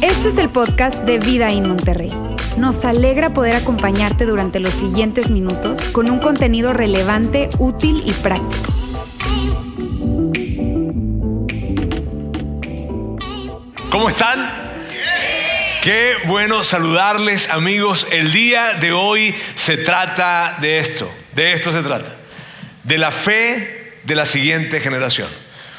Este 0.00 0.28
es 0.28 0.38
el 0.38 0.48
podcast 0.48 0.98
de 1.04 1.18
Vida 1.18 1.50
en 1.50 1.68
Monterrey. 1.68 2.12
Nos 2.56 2.84
alegra 2.84 3.30
poder 3.30 3.56
acompañarte 3.56 4.26
durante 4.26 4.60
los 4.60 4.74
siguientes 4.74 5.30
minutos 5.30 5.80
con 5.88 6.10
un 6.10 6.20
contenido 6.20 6.72
relevante, 6.72 7.50
útil 7.58 8.02
y 8.06 8.12
práctico. 8.12 8.72
¿Cómo 13.90 14.08
están? 14.08 14.50
Qué 15.82 16.14
bueno 16.26 16.62
saludarles 16.62 17.50
amigos. 17.50 18.06
El 18.12 18.32
día 18.32 18.74
de 18.74 18.92
hoy 18.92 19.34
se 19.56 19.78
trata 19.78 20.58
de 20.60 20.78
esto, 20.78 21.10
de 21.34 21.52
esto 21.52 21.72
se 21.72 21.82
trata, 21.82 22.14
de 22.84 22.98
la 22.98 23.10
fe 23.10 23.83
de 24.04 24.14
la 24.14 24.26
siguiente 24.26 24.80
generación. 24.80 25.28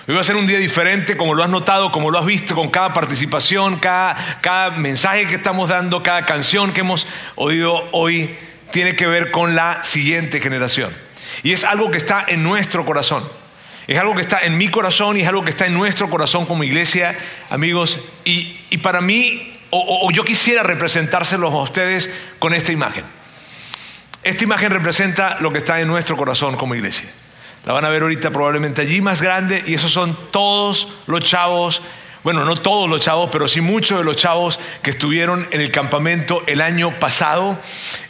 Hoy 0.07 0.13
va 0.13 0.21
a 0.21 0.23
ser 0.23 0.35
un 0.35 0.45
día 0.45 0.59
diferente, 0.59 1.17
como 1.17 1.33
lo 1.33 1.43
has 1.43 1.49
notado, 1.49 1.91
como 1.91 2.11
lo 2.11 2.19
has 2.19 2.25
visto, 2.25 2.53
con 2.53 2.69
cada 2.69 2.93
participación, 2.93 3.77
cada, 3.79 4.15
cada 4.41 4.71
mensaje 4.71 5.25
que 5.25 5.33
estamos 5.33 5.69
dando, 5.69 6.03
cada 6.03 6.27
canción 6.27 6.73
que 6.73 6.81
hemos 6.81 7.07
oído 7.35 7.89
hoy, 7.91 8.29
tiene 8.71 8.95
que 8.95 9.07
ver 9.07 9.31
con 9.31 9.55
la 9.55 9.83
siguiente 9.83 10.39
generación. 10.41 10.91
Y 11.41 11.53
es 11.53 11.63
algo 11.63 11.89
que 11.89 11.97
está 11.97 12.23
en 12.27 12.43
nuestro 12.43 12.85
corazón. 12.85 13.23
Es 13.87 13.99
algo 13.99 14.15
que 14.15 14.21
está 14.21 14.41
en 14.41 14.57
mi 14.57 14.67
corazón 14.67 15.17
y 15.17 15.21
es 15.21 15.27
algo 15.27 15.43
que 15.43 15.49
está 15.49 15.65
en 15.65 15.73
nuestro 15.73 16.09
corazón 16.09 16.45
como 16.45 16.63
iglesia, 16.63 17.17
amigos. 17.49 17.99
Y, 18.25 18.59
y 18.69 18.77
para 18.77 19.01
mí, 19.01 19.57
o, 19.69 20.07
o, 20.07 20.11
yo 20.11 20.23
quisiera 20.23 20.61
representárselos 20.61 21.51
a 21.51 21.57
ustedes 21.57 22.09
con 22.37 22.53
esta 22.53 22.71
imagen. 22.71 23.05
Esta 24.23 24.43
imagen 24.43 24.71
representa 24.71 25.37
lo 25.39 25.51
que 25.51 25.59
está 25.59 25.81
en 25.81 25.87
nuestro 25.87 26.17
corazón 26.17 26.57
como 26.57 26.75
iglesia. 26.75 27.07
La 27.65 27.73
van 27.73 27.83
a 27.83 27.89
ver 27.89 28.03
ahorita 28.03 28.29
probablemente 28.29 28.83
allí 28.83 29.01
más 29.01 29.21
grande 29.21 29.63
y 29.65 29.73
esos 29.73 29.91
son 29.91 30.15
todos 30.29 30.87
los 31.07 31.21
chavos, 31.21 31.81
bueno, 32.23 32.45
no 32.45 32.55
todos 32.55 32.87
los 32.87 33.01
chavos, 33.01 33.29
pero 33.31 33.47
sí 33.47 33.59
muchos 33.59 33.97
de 33.97 34.05
los 34.05 34.17
chavos 34.17 34.59
que 34.83 34.91
estuvieron 34.91 35.47
en 35.51 35.61
el 35.61 35.71
campamento 35.71 36.43
el 36.45 36.61
año 36.61 36.91
pasado 36.99 37.59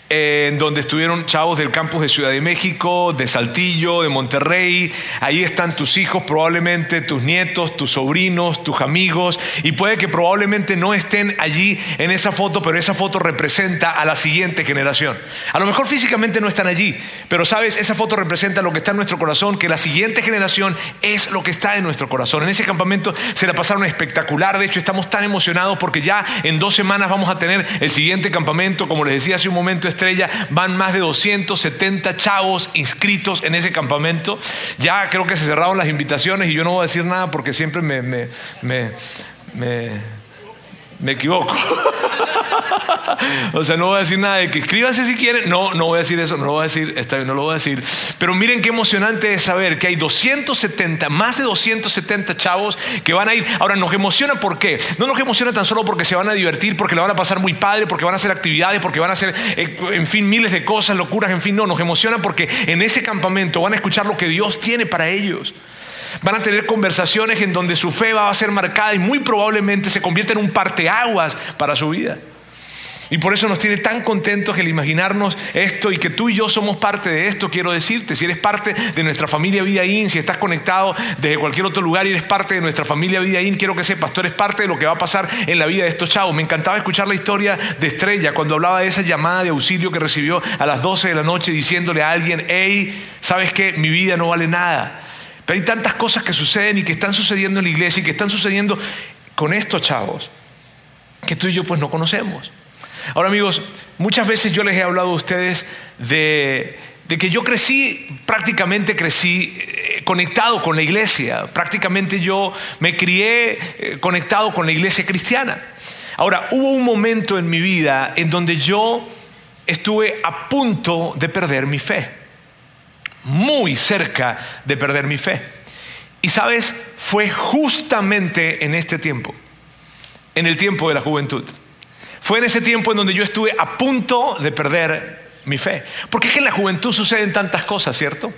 en 0.10 0.60
donde 0.60 0.82
estuvieron 0.82 1.26
chavos 1.26 1.58
del 1.58 1.72
campus 1.72 2.02
de 2.02 2.10
Ciudad 2.10 2.30
de 2.30 2.40
México, 2.40 3.14
de 3.14 3.28
Saltillo, 3.28 4.04
de 4.04 4.10
Monterrey. 4.10 4.94
Ahí 5.20 5.44
están 5.44 5.76
tus 5.76 5.98
hijos, 5.98 6.24
probablemente 6.24 7.02
tus 7.02 7.24
nietos, 7.24 7.76
tus 7.76 7.92
sobrinos, 7.92 8.64
tus 8.64 8.82
amigos. 8.82 9.40
Y 9.64 9.72
puede 9.72 9.98
que 9.98 10.08
probablemente 10.08 10.78
no 10.78 10.94
estén 10.94 11.36
allí 11.40 11.80
en 11.98 12.12
esa 12.12 12.32
foto, 12.32 12.62
pero 12.62 12.78
esa 12.78 12.94
foto 12.94 13.18
representa 13.18 13.92
a 13.92 14.06
la 14.06 14.16
siguiente 14.16 14.64
generación. 14.64 15.18
A 15.54 15.60
lo 15.60 15.66
mejor 15.66 15.88
físicamente 15.88 16.40
no 16.40 16.48
están 16.48 16.68
allí, 16.68 16.96
pero 17.28 17.44
sabes, 17.44 17.78
esa 17.78 17.96
foto 17.96 18.16
representa 18.16 18.62
lo 18.62 18.72
que 18.72 18.78
está 18.80 18.92
en 18.92 18.98
nuestro 18.98 19.18
corazón, 19.18 19.58
que 19.58 19.70
la 19.70 19.78
siguiente 19.78 20.22
generación 20.22 20.76
es 21.02 21.32
lo 21.32 21.44
que 21.44 21.50
está 21.52 21.78
en 21.78 21.84
nuestro 21.84 22.08
corazón. 22.10 22.44
En 22.44 22.50
ese 22.50 22.64
campamento 22.64 23.14
se 23.34 23.48
la 23.48 23.54
pasaron 23.54 23.84
espectacular. 23.86 24.60
De 24.60 24.66
hecho, 24.66 24.78
estamos 24.78 25.10
tan 25.10 25.24
emocionados 25.24 25.80
porque 25.80 26.02
ya 26.02 26.24
en 26.44 26.60
dos 26.60 26.76
semanas 26.76 27.10
vamos 27.10 27.30
a 27.30 27.40
tener 27.40 27.66
el 27.80 27.90
siguiente 27.90 28.30
campamento, 28.30 28.88
como 28.88 29.04
les 29.04 29.16
decía 29.16 29.38
hace 29.38 29.50
un 29.50 29.56
momento, 29.56 29.88
estrella, 29.96 30.30
van 30.52 30.78
más 30.78 30.94
de 30.94 31.00
270 31.00 32.16
chavos 32.18 32.70
inscritos 32.74 33.44
en 33.44 33.56
ese 33.56 33.72
campamento. 33.72 34.38
Ya 34.78 35.10
creo 35.10 35.26
que 35.26 35.36
se 35.36 35.46
cerraron 35.46 35.78
las 35.78 35.88
invitaciones 35.88 36.50
y 36.50 36.54
yo 36.54 36.64
no 36.64 36.72
voy 36.72 36.80
a 36.80 36.88
decir 36.88 37.06
nada 37.06 37.32
porque 37.32 37.54
siempre 37.54 37.82
me, 37.82 38.02
me, 38.02 38.28
me, 38.62 38.92
me, 39.54 39.90
me 41.00 41.14
equivoco. 41.14 41.56
o 43.54 43.64
sea, 43.64 43.78
no 43.78 43.88
voy 43.88 43.98
a 43.98 44.00
decir 44.00 44.20
nada 44.20 44.38
de 44.38 44.50
que 44.50 44.60
escríbanse 44.60 45.06
si 45.06 45.16
quieren. 45.16 45.50
No, 45.50 45.74
no 45.74 45.86
voy 45.86 45.98
a 45.98 46.02
decir 46.02 46.20
eso, 46.20 46.38
no 46.38 46.46
lo 46.46 46.52
voy 46.54 46.62
a 46.62 46.64
decir, 46.64 46.94
esta 46.98 47.18
vez 47.18 47.28
no 47.28 47.34
lo 47.34 47.44
voy 47.44 47.52
a 47.52 47.54
decir. 47.56 47.84
Pero 48.18 48.34
miren 48.34 48.62
qué 48.62 48.70
emocionante 48.70 49.34
es 49.34 49.44
saber 49.44 49.78
que 49.78 49.88
hay 49.88 49.96
270, 49.96 51.10
más 51.10 51.38
de 51.38 51.44
270 51.44 52.38
chavos 52.38 52.78
que 53.04 53.14
van 53.14 53.30
a 53.30 53.34
ir. 53.34 53.46
Ahora, 53.60 53.76
nos 53.76 53.94
emociona 53.94 54.36
¿por 54.36 54.58
qué? 54.58 54.80
No 54.98 55.08
nos 55.08 55.20
emociona 55.20 55.54
tan 55.54 55.66
solo 55.66 55.84
porque 55.86 56.06
se 56.06 56.16
van 56.16 56.30
a 56.30 56.34
divertir, 56.34 56.78
porque 56.78 56.96
le 56.96 57.02
van 57.02 57.12
a 57.12 57.16
pasar 57.16 57.40
muy 57.40 57.54
padre, 57.54 57.88
porque 57.88 58.06
van 58.06 58.14
a 58.14 58.18
hacer 58.18 58.32
actividades, 58.32 58.82
porque 58.82 59.00
van 59.00 59.10
a 59.10 59.14
hacer, 59.14 59.34
eh, 59.58 59.78
en 59.94 60.08
fin, 60.08 60.30
miles 60.30 60.52
de 60.52 60.64
cosas, 60.64 60.96
locuras, 60.96 61.32
en 61.32 61.42
fin, 61.42 61.56
no, 61.56 61.68
nos 61.68 61.80
emociona 61.80 62.20
porque 62.20 62.50
en 62.68 62.82
ese 62.82 63.02
campamento 63.02 63.62
van 63.62 63.74
a 63.74 63.76
escuchar 63.76 64.06
lo 64.06 64.18
que 64.18 64.28
Dios 64.28 64.60
tiene 64.60 64.86
para 64.86 65.10
ellos. 65.10 65.54
Van 66.22 66.36
a 66.36 66.42
tener 66.42 66.66
conversaciones 66.66 67.42
en 67.42 67.54
donde 67.54 67.76
su 67.76 67.92
fe 67.92 68.14
va 68.14 68.30
a 68.30 68.34
ser 68.34 68.52
marcada 68.52 68.94
y 68.94 69.00
muy 69.00 69.20
probablemente 69.20 69.90
se 69.90 70.02
convierta 70.02 70.34
en 70.34 70.40
un 70.40 70.50
parteaguas 70.50 71.36
para 71.58 71.76
su 71.76 71.90
vida. 71.90 72.18
Y 73.10 73.20
por 73.20 73.34
eso 73.34 73.48
nos 73.48 73.60
tiene 73.60 73.78
tan 73.78 74.02
contentos 74.02 74.58
el 74.58 74.68
imaginarnos 74.68 75.38
esto 75.54 75.92
y 75.92 75.98
que 75.98 76.10
tú 76.10 76.30
y 76.30 76.36
yo 76.36 76.50
somos 76.50 76.78
parte 76.78 77.10
de 77.10 77.28
esto, 77.28 77.52
quiero 77.52 77.72
decirte. 77.72 78.16
Si 78.16 78.26
eres 78.26 78.38
parte 78.38 78.74
de 78.74 79.04
nuestra 79.04 79.28
familia 79.28 79.62
Vidaín, 79.62 80.10
si 80.10 80.18
estás 80.18 80.38
conectado 80.38 80.96
desde 81.20 81.38
cualquier 81.38 81.68
otro 81.68 81.82
lugar 81.82 82.08
y 82.08 82.12
eres 82.12 82.24
parte 82.24 82.56
de 82.56 82.62
nuestra 82.62 82.84
familia 82.84 83.20
Vidaín, 83.20 83.58
quiero 83.58 83.76
que 83.76 83.84
sepas, 83.84 84.12
tú 84.12 84.22
eres 84.22 84.34
parte 84.34 84.64
de 84.64 84.68
lo 84.68 84.80
que 84.80 84.86
va 84.86 84.94
a 84.94 84.98
pasar 84.98 85.30
en 85.46 85.60
la 85.60 85.68
vida 85.68 85.84
de 85.84 85.90
estos 85.90 86.10
chavos. 86.10 86.34
Me 86.34 86.42
encantaba 86.42 86.78
escuchar 86.78 87.08
la 87.08 87.14
historia 87.14 87.60
de 87.80 87.88
Estrella 87.88 88.34
cuando 88.34 88.56
hablaba 88.56 88.82
de 88.82 88.88
esa 88.88 89.02
llamada 89.02 89.44
de 89.44 89.50
auxilio 89.50 89.92
que 89.92 90.00
recibió 90.00 90.42
a 90.58 90.66
las 90.66 90.82
12 90.82 91.10
de 91.10 91.16
la 91.16 91.24
noche 91.24 91.52
diciéndole 91.52 92.02
a 92.02 92.10
alguien, 92.10 92.44
hey, 92.48 93.06
¿sabes 93.22 93.54
qué? 93.54 93.74
Mi 93.74 93.90
vida 93.90 94.18
no 94.18 94.30
vale 94.30 94.48
nada. 94.48 95.05
Pero 95.46 95.60
hay 95.60 95.66
tantas 95.66 95.94
cosas 95.94 96.24
que 96.24 96.34
suceden 96.34 96.80
y 96.80 96.84
que 96.84 96.94
están 96.94 97.14
sucediendo 97.14 97.60
en 97.60 97.66
la 97.66 97.72
iglesia 97.72 98.02
y 98.02 98.04
que 98.04 98.12
están 98.12 98.30
sucediendo 98.30 98.78
con 99.36 99.54
estos 99.54 99.82
chavos 99.82 100.30
que 101.26 101.36
tú 101.36 101.48
y 101.48 101.54
yo 101.54 101.64
pues 101.64 101.80
no 101.80 101.90
conocemos. 101.90 102.52
Ahora 103.14 103.30
amigos, 103.30 103.62
muchas 103.98 104.28
veces 104.28 104.54
yo 104.54 104.64
les 104.64 104.76
he 104.76 104.84
hablado 104.84 105.10
a 105.10 105.14
ustedes 105.14 105.66
de, 106.00 106.78
de 107.08 107.18
que 107.18 107.30
yo 107.30 107.44
crecí, 107.44 108.20
prácticamente 108.26 108.96
crecí 108.96 109.58
eh, 109.60 110.02
conectado 110.04 110.62
con 110.62 110.76
la 110.76 110.82
iglesia, 110.82 111.46
prácticamente 111.54 112.20
yo 112.20 112.54
me 112.80 112.98
crié 112.98 113.60
eh, 113.78 113.98
conectado 114.00 114.54
con 114.54 114.66
la 114.66 114.72
iglesia 114.72 115.06
cristiana. 115.06 115.62
Ahora, 116.18 116.48
hubo 116.52 116.72
un 116.72 116.84
momento 116.84 117.38
en 117.38 117.50
mi 117.50 117.60
vida 117.60 118.14
en 118.16 118.30
donde 118.30 118.58
yo 118.58 119.08
estuve 119.68 120.20
a 120.24 120.48
punto 120.48 121.14
de 121.18 121.30
perder 121.30 121.68
mi 121.68 121.80
fe, 121.80 122.10
muy 123.26 123.76
cerca 123.76 124.40
de 124.66 124.78
perder 124.78 125.06
mi 125.06 125.18
fe. 125.18 125.42
Y 126.22 126.30
sabes, 126.30 126.74
fue 126.98 127.30
justamente 127.30 128.66
en 128.66 128.74
este 128.74 128.98
tiempo, 128.98 129.36
en 130.34 130.48
el 130.48 130.58
tiempo 130.58 130.90
de 130.90 130.96
la 130.96 131.02
juventud. 131.02 131.44
Fue 132.22 132.40
en 132.40 132.46
ese 132.46 132.62
tiempo 132.62 132.92
en 132.92 132.98
donde 132.98 133.14
yo 133.14 133.24
estuve 133.24 133.54
a 133.58 133.78
punto 133.78 134.38
de 134.40 134.52
perder 134.52 135.30
mi 135.46 135.60
fe. 135.60 135.84
Porque 136.10 136.28
es 136.28 136.34
que 136.34 136.40
en 136.40 136.46
la 136.46 136.52
juventud 136.52 136.92
suceden 136.92 137.32
tantas 137.34 137.66
cosas, 137.66 137.96
¿cierto? 137.96 138.34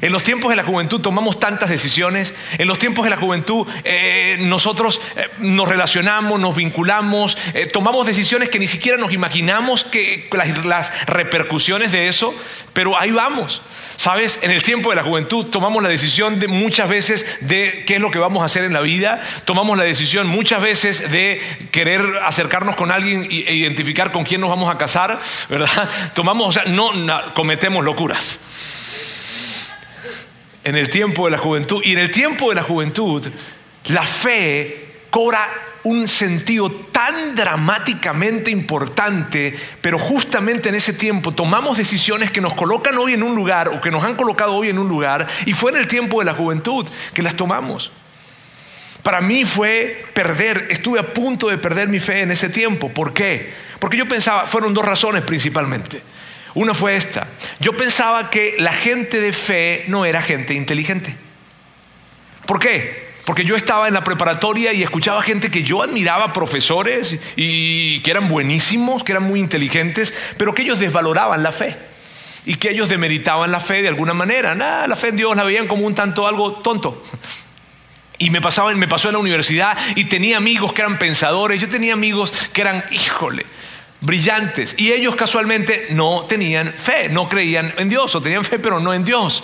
En 0.00 0.12
los 0.12 0.22
tiempos 0.22 0.50
de 0.50 0.56
la 0.56 0.64
juventud 0.64 1.00
tomamos 1.00 1.40
tantas 1.40 1.68
decisiones. 1.68 2.34
En 2.58 2.68
los 2.68 2.78
tiempos 2.78 3.04
de 3.04 3.10
la 3.10 3.16
juventud 3.16 3.66
eh, 3.84 4.36
nosotros 4.40 5.00
eh, 5.16 5.28
nos 5.38 5.68
relacionamos, 5.68 6.38
nos 6.38 6.54
vinculamos, 6.54 7.36
eh, 7.54 7.66
tomamos 7.66 8.06
decisiones 8.06 8.48
que 8.48 8.58
ni 8.58 8.66
siquiera 8.66 8.98
nos 8.98 9.12
imaginamos 9.12 9.84
que 9.84 10.28
las, 10.64 11.06
repercusiones 11.06 11.92
de 11.92 12.08
eso, 12.08 12.34
pero 12.72 12.98
ahí 12.98 13.10
vamos. 13.10 13.62
Sabes, 13.96 14.38
en 14.42 14.52
el 14.52 14.62
tiempo 14.62 14.90
de 14.90 14.96
la 14.96 15.02
juventud 15.02 15.46
tomamos 15.46 15.82
la 15.82 15.88
decisión 15.88 16.38
de 16.38 16.46
muchas 16.46 16.88
veces 16.88 17.26
de 17.40 17.84
qué 17.86 17.96
es 17.96 18.00
lo 18.00 18.10
que 18.10 18.18
vamos 18.18 18.42
a 18.42 18.46
hacer 18.46 18.64
en 18.64 18.72
la 18.72 18.80
vida, 18.80 19.20
tomamos 19.44 19.76
la 19.76 19.84
decisión 19.84 20.28
muchas 20.28 20.62
veces 20.62 21.10
de 21.10 21.40
querer 21.72 22.02
acercarnos 22.24 22.76
con 22.76 22.92
alguien 22.92 23.24
e 23.24 23.54
identificar 23.54 24.12
con 24.12 24.24
quién 24.24 24.40
nos 24.40 24.50
vamos 24.50 24.72
a 24.72 24.78
casar, 24.78 25.18
¿verdad? 25.48 25.88
Tomamos, 26.14 26.48
o 26.48 26.52
sea, 26.52 26.70
no 26.70 26.92
cometemos 27.34 27.84
locuras. 27.84 28.38
En 30.68 30.76
el 30.76 30.90
tiempo 30.90 31.24
de 31.24 31.30
la 31.30 31.38
juventud 31.38 31.80
y 31.82 31.92
en 31.92 31.98
el 31.98 32.10
tiempo 32.10 32.50
de 32.50 32.56
la 32.56 32.62
juventud 32.62 33.26
la 33.86 34.02
fe 34.02 34.96
cobra 35.08 35.48
un 35.84 36.06
sentido 36.06 36.70
tan 36.70 37.34
dramáticamente 37.34 38.50
importante, 38.50 39.58
pero 39.80 39.98
justamente 39.98 40.68
en 40.68 40.74
ese 40.74 40.92
tiempo 40.92 41.32
tomamos 41.32 41.78
decisiones 41.78 42.30
que 42.30 42.42
nos 42.42 42.52
colocan 42.52 42.98
hoy 42.98 43.14
en 43.14 43.22
un 43.22 43.34
lugar 43.34 43.70
o 43.70 43.80
que 43.80 43.90
nos 43.90 44.04
han 44.04 44.14
colocado 44.14 44.56
hoy 44.56 44.68
en 44.68 44.78
un 44.78 44.90
lugar 44.90 45.26
y 45.46 45.54
fue 45.54 45.70
en 45.70 45.78
el 45.78 45.88
tiempo 45.88 46.18
de 46.18 46.26
la 46.26 46.34
juventud 46.34 46.86
que 47.14 47.22
las 47.22 47.34
tomamos. 47.34 47.90
Para 49.02 49.22
mí 49.22 49.46
fue 49.46 50.04
perder, 50.12 50.66
estuve 50.68 51.00
a 51.00 51.14
punto 51.14 51.48
de 51.48 51.56
perder 51.56 51.88
mi 51.88 51.98
fe 51.98 52.20
en 52.20 52.30
ese 52.30 52.50
tiempo. 52.50 52.90
¿Por 52.90 53.14
qué? 53.14 53.54
Porque 53.78 53.96
yo 53.96 54.06
pensaba, 54.06 54.44
fueron 54.44 54.74
dos 54.74 54.84
razones 54.84 55.22
principalmente. 55.22 56.02
Una 56.54 56.74
fue 56.74 56.96
esta, 56.96 57.26
yo 57.60 57.76
pensaba 57.76 58.30
que 58.30 58.56
la 58.58 58.72
gente 58.72 59.20
de 59.20 59.32
fe 59.32 59.84
no 59.88 60.04
era 60.04 60.22
gente 60.22 60.54
inteligente. 60.54 61.14
¿Por 62.46 62.58
qué? 62.58 63.08
Porque 63.28 63.44
yo 63.44 63.56
estaba 63.56 63.88
en 63.88 63.92
la 63.92 64.02
preparatoria 64.02 64.72
y 64.72 64.82
escuchaba 64.82 65.20
gente 65.20 65.50
que 65.50 65.62
yo 65.62 65.82
admiraba, 65.82 66.32
profesores, 66.32 67.18
y 67.36 68.00
que 68.00 68.10
eran 68.10 68.26
buenísimos, 68.26 69.04
que 69.04 69.12
eran 69.12 69.24
muy 69.24 69.38
inteligentes, 69.38 70.14
pero 70.38 70.54
que 70.54 70.62
ellos 70.62 70.80
desvaloraban 70.80 71.42
la 71.42 71.52
fe. 71.52 71.76
Y 72.46 72.54
que 72.54 72.70
ellos 72.70 72.88
demeritaban 72.88 73.52
la 73.52 73.60
fe 73.60 73.82
de 73.82 73.88
alguna 73.88 74.14
manera. 74.14 74.54
Nada, 74.54 74.86
la 74.86 74.96
fe 74.96 75.08
en 75.08 75.16
Dios 75.16 75.36
la 75.36 75.44
veían 75.44 75.66
como 75.66 75.86
un 75.86 75.94
tanto 75.94 76.26
algo 76.26 76.52
tonto. 76.52 77.02
Y 78.16 78.30
me, 78.30 78.40
pasaba, 78.40 78.74
me 78.74 78.88
pasó 78.88 79.08
en 79.08 79.12
la 79.12 79.20
universidad 79.20 79.76
y 79.94 80.06
tenía 80.06 80.38
amigos 80.38 80.72
que 80.72 80.80
eran 80.80 80.98
pensadores, 80.98 81.60
yo 81.60 81.68
tenía 81.68 81.92
amigos 81.92 82.32
que 82.54 82.62
eran, 82.62 82.82
híjole, 82.90 83.44
brillantes. 84.00 84.74
Y 84.78 84.92
ellos 84.92 85.16
casualmente 85.16 85.88
no 85.90 86.26
tenían 86.28 86.72
fe, 86.72 87.08
no 87.08 87.28
creían 87.28 87.74
en 87.78 87.88
Dios, 87.88 88.14
o 88.14 88.20
tenían 88.20 88.44
fe 88.44 88.58
pero 88.58 88.80
no 88.80 88.94
en 88.94 89.04
Dios. 89.04 89.42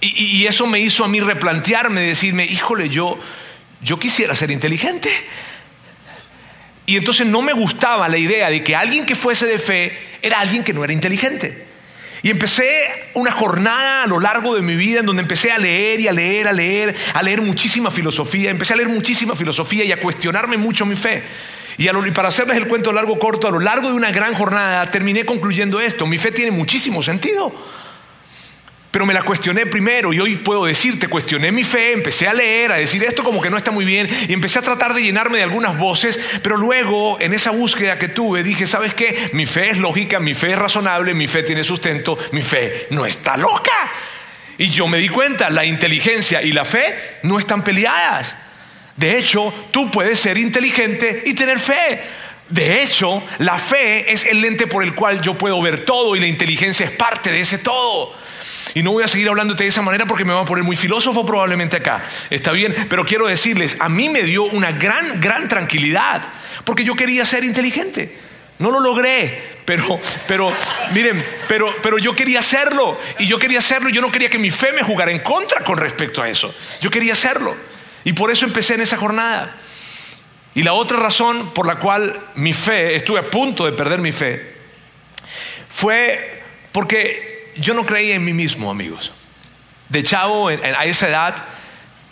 Y, 0.00 0.46
eso 0.46 0.66
me 0.66 0.80
hizo 0.80 1.04
a 1.04 1.08
mí 1.08 1.20
replantearme, 1.20 2.00
decirme, 2.00 2.44
híjole, 2.44 2.88
yo, 2.88 3.20
yo 3.82 4.00
quisiera 4.00 4.34
ser 4.34 4.50
inteligente. 4.50 5.08
Y 6.86 6.96
entonces 6.96 7.24
no 7.28 7.40
me 7.40 7.52
gustaba 7.52 8.08
la 8.08 8.18
idea 8.18 8.50
de 8.50 8.64
que 8.64 8.74
alguien 8.74 9.06
que 9.06 9.14
fuese 9.14 9.46
de 9.46 9.60
fe 9.60 9.96
era 10.20 10.40
alguien 10.40 10.64
que 10.64 10.72
no 10.72 10.82
era 10.82 10.92
inteligente. 10.92 11.66
Y 12.24 12.30
empecé 12.30 13.10
una 13.14 13.30
jornada 13.30 14.02
a 14.02 14.06
lo 14.08 14.18
largo 14.18 14.56
de 14.56 14.62
mi 14.62 14.74
vida 14.74 15.00
en 15.00 15.06
donde 15.06 15.22
empecé 15.22 15.52
a 15.52 15.58
leer 15.58 16.00
y 16.00 16.08
a 16.08 16.12
leer, 16.12 16.48
a 16.48 16.52
leer, 16.52 16.96
a 17.14 17.22
leer 17.22 17.40
muchísima 17.40 17.90
filosofía. 17.92 18.50
Empecé 18.50 18.72
a 18.72 18.76
leer 18.76 18.88
muchísima 18.88 19.36
filosofía 19.36 19.84
y 19.84 19.92
a 19.92 20.00
cuestionarme 20.00 20.56
mucho 20.56 20.84
mi 20.84 20.96
fe. 20.96 21.22
Y, 21.78 21.88
y 21.88 22.10
para 22.12 22.28
hacerles 22.28 22.56
el 22.56 22.68
cuento 22.68 22.92
largo 22.92 23.18
corto, 23.18 23.48
a 23.48 23.50
lo 23.50 23.60
largo 23.60 23.88
de 23.88 23.94
una 23.94 24.12
gran 24.12 24.34
jornada 24.34 24.86
terminé 24.86 25.24
concluyendo 25.24 25.80
esto. 25.80 26.06
Mi 26.06 26.18
fe 26.18 26.30
tiene 26.30 26.50
muchísimo 26.50 27.02
sentido. 27.02 27.52
Pero 28.92 29.06
me 29.06 29.14
la 29.14 29.22
cuestioné 29.22 29.64
primero 29.64 30.12
y 30.12 30.20
hoy 30.20 30.36
puedo 30.36 30.66
decirte, 30.66 31.08
cuestioné 31.08 31.50
mi 31.50 31.64
fe, 31.64 31.92
empecé 31.92 32.28
a 32.28 32.34
leer, 32.34 32.72
a 32.72 32.76
decir 32.76 33.02
esto 33.02 33.24
como 33.24 33.40
que 33.40 33.48
no 33.48 33.56
está 33.56 33.70
muy 33.70 33.86
bien 33.86 34.06
y 34.28 34.34
empecé 34.34 34.58
a 34.58 34.62
tratar 34.62 34.92
de 34.92 35.02
llenarme 35.02 35.38
de 35.38 35.44
algunas 35.44 35.78
voces, 35.78 36.20
pero 36.42 36.58
luego 36.58 37.18
en 37.18 37.32
esa 37.32 37.52
búsqueda 37.52 37.98
que 37.98 38.08
tuve 38.08 38.42
dije, 38.42 38.66
¿sabes 38.66 38.92
qué? 38.92 39.30
Mi 39.32 39.46
fe 39.46 39.70
es 39.70 39.78
lógica, 39.78 40.20
mi 40.20 40.34
fe 40.34 40.52
es 40.52 40.58
razonable, 40.58 41.14
mi 41.14 41.26
fe 41.26 41.42
tiene 41.42 41.64
sustento, 41.64 42.18
mi 42.32 42.42
fe 42.42 42.88
no 42.90 43.06
está 43.06 43.38
loca. 43.38 43.72
Y 44.58 44.68
yo 44.68 44.86
me 44.86 44.98
di 44.98 45.08
cuenta, 45.08 45.48
la 45.48 45.64
inteligencia 45.64 46.42
y 46.42 46.52
la 46.52 46.66
fe 46.66 47.18
no 47.22 47.38
están 47.38 47.64
peleadas. 47.64 48.36
De 48.96 49.18
hecho, 49.18 49.52
tú 49.70 49.90
puedes 49.90 50.20
ser 50.20 50.38
inteligente 50.38 51.22
y 51.26 51.34
tener 51.34 51.58
fe. 51.58 52.00
De 52.48 52.82
hecho, 52.82 53.22
la 53.38 53.58
fe 53.58 54.12
es 54.12 54.26
el 54.26 54.40
lente 54.40 54.66
por 54.66 54.82
el 54.82 54.94
cual 54.94 55.22
yo 55.22 55.34
puedo 55.34 55.60
ver 55.62 55.84
todo 55.84 56.14
y 56.14 56.20
la 56.20 56.26
inteligencia 56.26 56.84
es 56.84 56.92
parte 56.92 57.30
de 57.30 57.40
ese 57.40 57.58
todo. 57.58 58.14
Y 58.74 58.82
no 58.82 58.92
voy 58.92 59.04
a 59.04 59.08
seguir 59.08 59.28
hablándote 59.28 59.64
de 59.64 59.70
esa 59.70 59.82
manera 59.82 60.06
porque 60.06 60.24
me 60.24 60.32
va 60.32 60.42
a 60.42 60.44
poner 60.44 60.64
muy 60.64 60.76
filósofo 60.76 61.24
probablemente 61.24 61.78
acá. 61.78 62.02
Está 62.30 62.52
bien, 62.52 62.74
pero 62.88 63.04
quiero 63.04 63.26
decirles, 63.26 63.76
a 63.80 63.88
mí 63.88 64.08
me 64.08 64.22
dio 64.22 64.44
una 64.44 64.72
gran, 64.72 65.20
gran 65.20 65.48
tranquilidad 65.48 66.22
porque 66.64 66.84
yo 66.84 66.94
quería 66.94 67.24
ser 67.24 67.44
inteligente. 67.44 68.18
No 68.58 68.70
lo 68.70 68.80
logré, 68.80 69.42
pero, 69.64 69.98
pero, 70.28 70.52
miren, 70.92 71.24
pero, 71.48 71.74
pero 71.82 71.98
yo 71.98 72.14
quería 72.14 72.40
hacerlo 72.40 72.98
y 73.18 73.26
yo 73.26 73.38
quería 73.38 73.58
hacerlo 73.58 73.88
y 73.88 73.92
yo 73.92 74.00
no 74.00 74.12
quería 74.12 74.30
que 74.30 74.38
mi 74.38 74.50
fe 74.50 74.72
me 74.72 74.82
jugara 74.82 75.10
en 75.10 75.20
contra 75.20 75.64
con 75.64 75.78
respecto 75.78 76.22
a 76.22 76.28
eso. 76.28 76.54
Yo 76.80 76.90
quería 76.90 77.14
hacerlo 77.14 77.71
y 78.04 78.12
por 78.12 78.30
eso 78.30 78.46
empecé 78.46 78.74
en 78.74 78.80
esa 78.80 78.96
jornada. 78.96 79.56
Y 80.54 80.62
la 80.62 80.74
otra 80.74 80.98
razón 80.98 81.50
por 81.54 81.66
la 81.66 81.76
cual 81.76 82.18
mi 82.34 82.52
fe, 82.52 82.94
estuve 82.94 83.20
a 83.20 83.30
punto 83.30 83.64
de 83.64 83.72
perder 83.72 84.00
mi 84.00 84.12
fe, 84.12 84.54
fue 85.68 86.42
porque 86.72 87.52
yo 87.56 87.74
no 87.74 87.86
creía 87.86 88.14
en 88.14 88.24
mí 88.24 88.32
mismo, 88.32 88.70
amigos. 88.70 89.12
De 89.88 90.02
chavo, 90.02 90.48
a 90.48 90.84
esa 90.84 91.08
edad, 91.08 91.34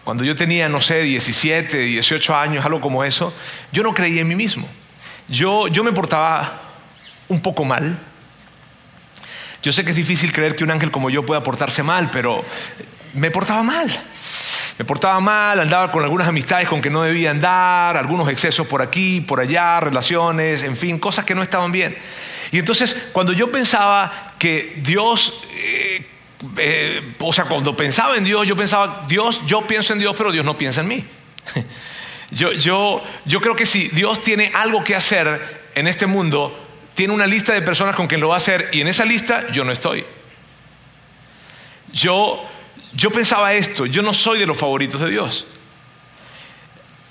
cuando 0.04 0.24
yo 0.24 0.34
tenía, 0.34 0.68
no 0.68 0.80
sé, 0.80 1.02
17, 1.02 1.78
18 1.78 2.36
años, 2.36 2.64
algo 2.64 2.80
como 2.80 3.04
eso, 3.04 3.34
yo 3.72 3.82
no 3.82 3.94
creía 3.94 4.22
en 4.22 4.28
mí 4.28 4.34
mismo. 4.34 4.68
Yo, 5.28 5.68
yo 5.68 5.84
me 5.84 5.92
portaba 5.92 6.60
un 7.28 7.40
poco 7.40 7.64
mal. 7.64 7.98
Yo 9.62 9.72
sé 9.72 9.84
que 9.84 9.90
es 9.90 9.96
difícil 9.96 10.32
creer 10.32 10.56
que 10.56 10.64
un 10.64 10.70
ángel 10.70 10.90
como 10.90 11.10
yo 11.10 11.24
pueda 11.24 11.42
portarse 11.42 11.82
mal, 11.82 12.10
pero 12.10 12.44
me 13.14 13.30
portaba 13.30 13.62
mal. 13.62 13.88
Me 14.80 14.86
portaba 14.86 15.20
mal, 15.20 15.60
andaba 15.60 15.92
con 15.92 16.02
algunas 16.02 16.26
amistades 16.26 16.66
con 16.66 16.80
que 16.80 16.88
no 16.88 17.02
debía 17.02 17.32
andar, 17.32 17.98
algunos 17.98 18.26
excesos 18.30 18.66
por 18.66 18.80
aquí, 18.80 19.20
por 19.20 19.38
allá, 19.38 19.78
relaciones, 19.78 20.62
en 20.62 20.74
fin, 20.74 20.98
cosas 20.98 21.26
que 21.26 21.34
no 21.34 21.42
estaban 21.42 21.70
bien. 21.70 21.98
Y 22.50 22.58
entonces, 22.60 23.08
cuando 23.12 23.34
yo 23.34 23.52
pensaba 23.52 24.32
que 24.38 24.80
Dios, 24.82 25.44
eh, 25.52 26.06
eh, 26.56 27.14
o 27.18 27.30
sea, 27.30 27.44
cuando 27.44 27.76
pensaba 27.76 28.16
en 28.16 28.24
Dios, 28.24 28.48
yo 28.48 28.56
pensaba, 28.56 29.04
Dios, 29.06 29.42
yo 29.46 29.66
pienso 29.66 29.92
en 29.92 29.98
Dios, 29.98 30.14
pero 30.16 30.32
Dios 30.32 30.46
no 30.46 30.56
piensa 30.56 30.80
en 30.80 30.88
mí. 30.88 31.04
yo, 32.30 32.52
yo, 32.52 33.04
yo 33.26 33.42
creo 33.42 33.54
que 33.54 33.66
si 33.66 33.88
Dios 33.88 34.22
tiene 34.22 34.50
algo 34.54 34.82
que 34.82 34.96
hacer 34.96 35.60
en 35.74 35.88
este 35.88 36.06
mundo, 36.06 36.58
tiene 36.94 37.12
una 37.12 37.26
lista 37.26 37.52
de 37.52 37.60
personas 37.60 37.94
con 37.94 38.06
quien 38.06 38.22
lo 38.22 38.28
va 38.28 38.36
a 38.36 38.38
hacer 38.38 38.70
y 38.72 38.80
en 38.80 38.88
esa 38.88 39.04
lista 39.04 39.46
yo 39.52 39.62
no 39.62 39.72
estoy. 39.72 40.06
Yo, 41.92 42.48
yo 43.00 43.10
pensaba 43.10 43.54
esto, 43.54 43.86
yo 43.86 44.02
no 44.02 44.12
soy 44.12 44.38
de 44.38 44.44
los 44.44 44.58
favoritos 44.58 45.00
de 45.00 45.08
Dios. 45.08 45.46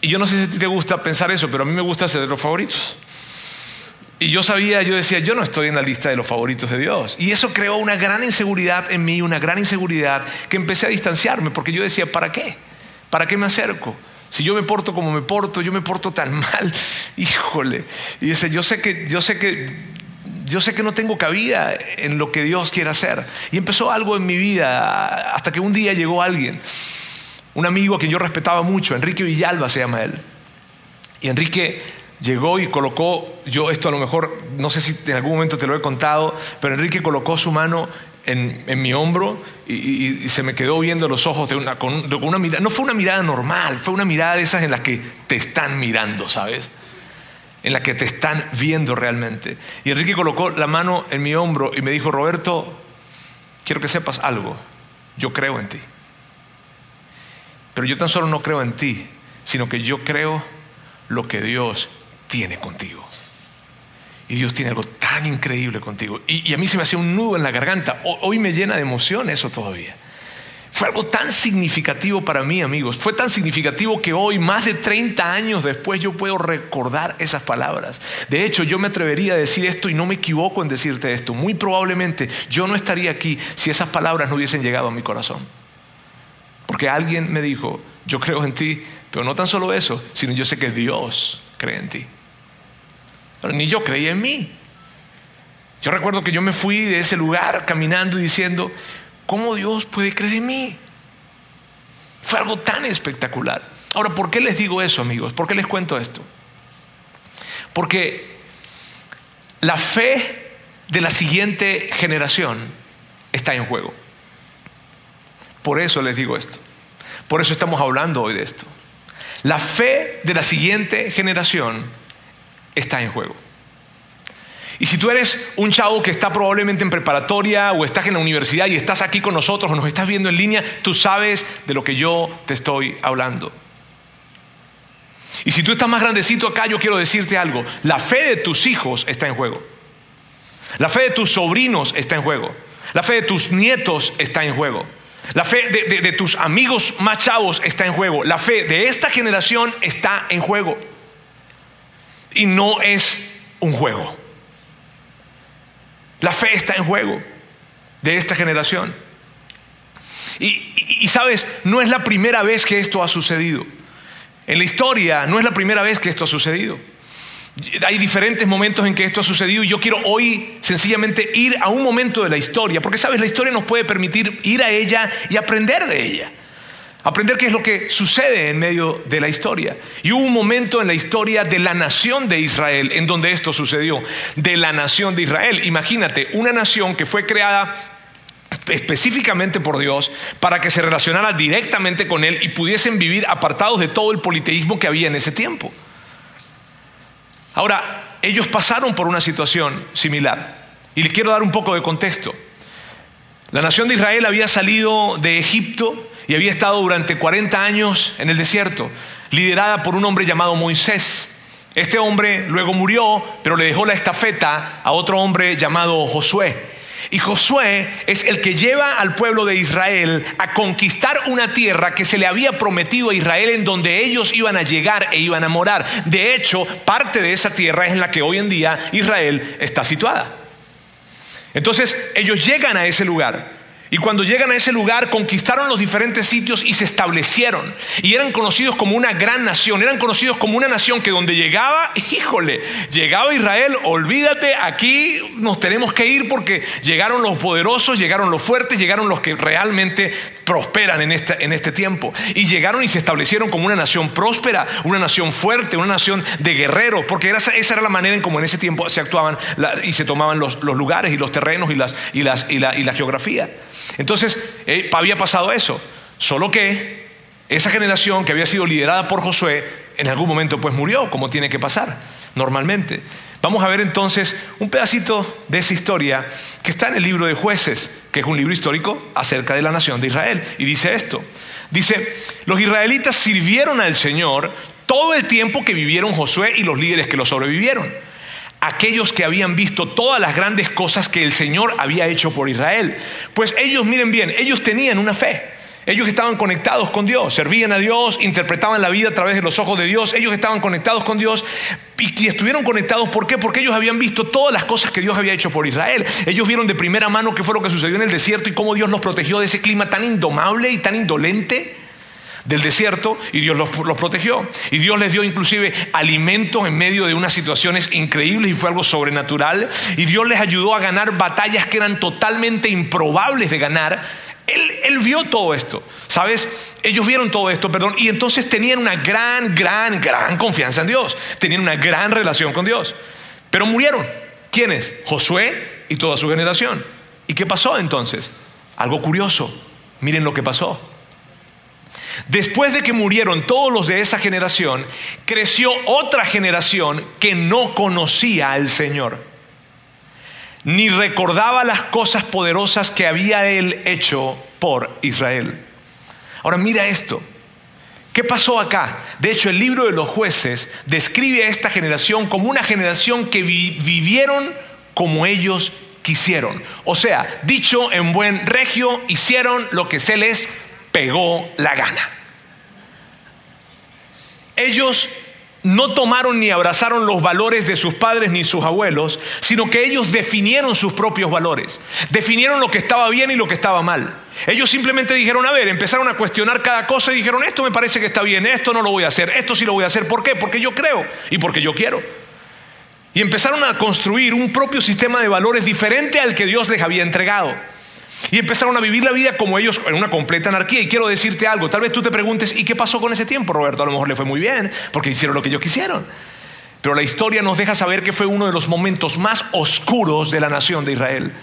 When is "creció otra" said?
345.26-346.26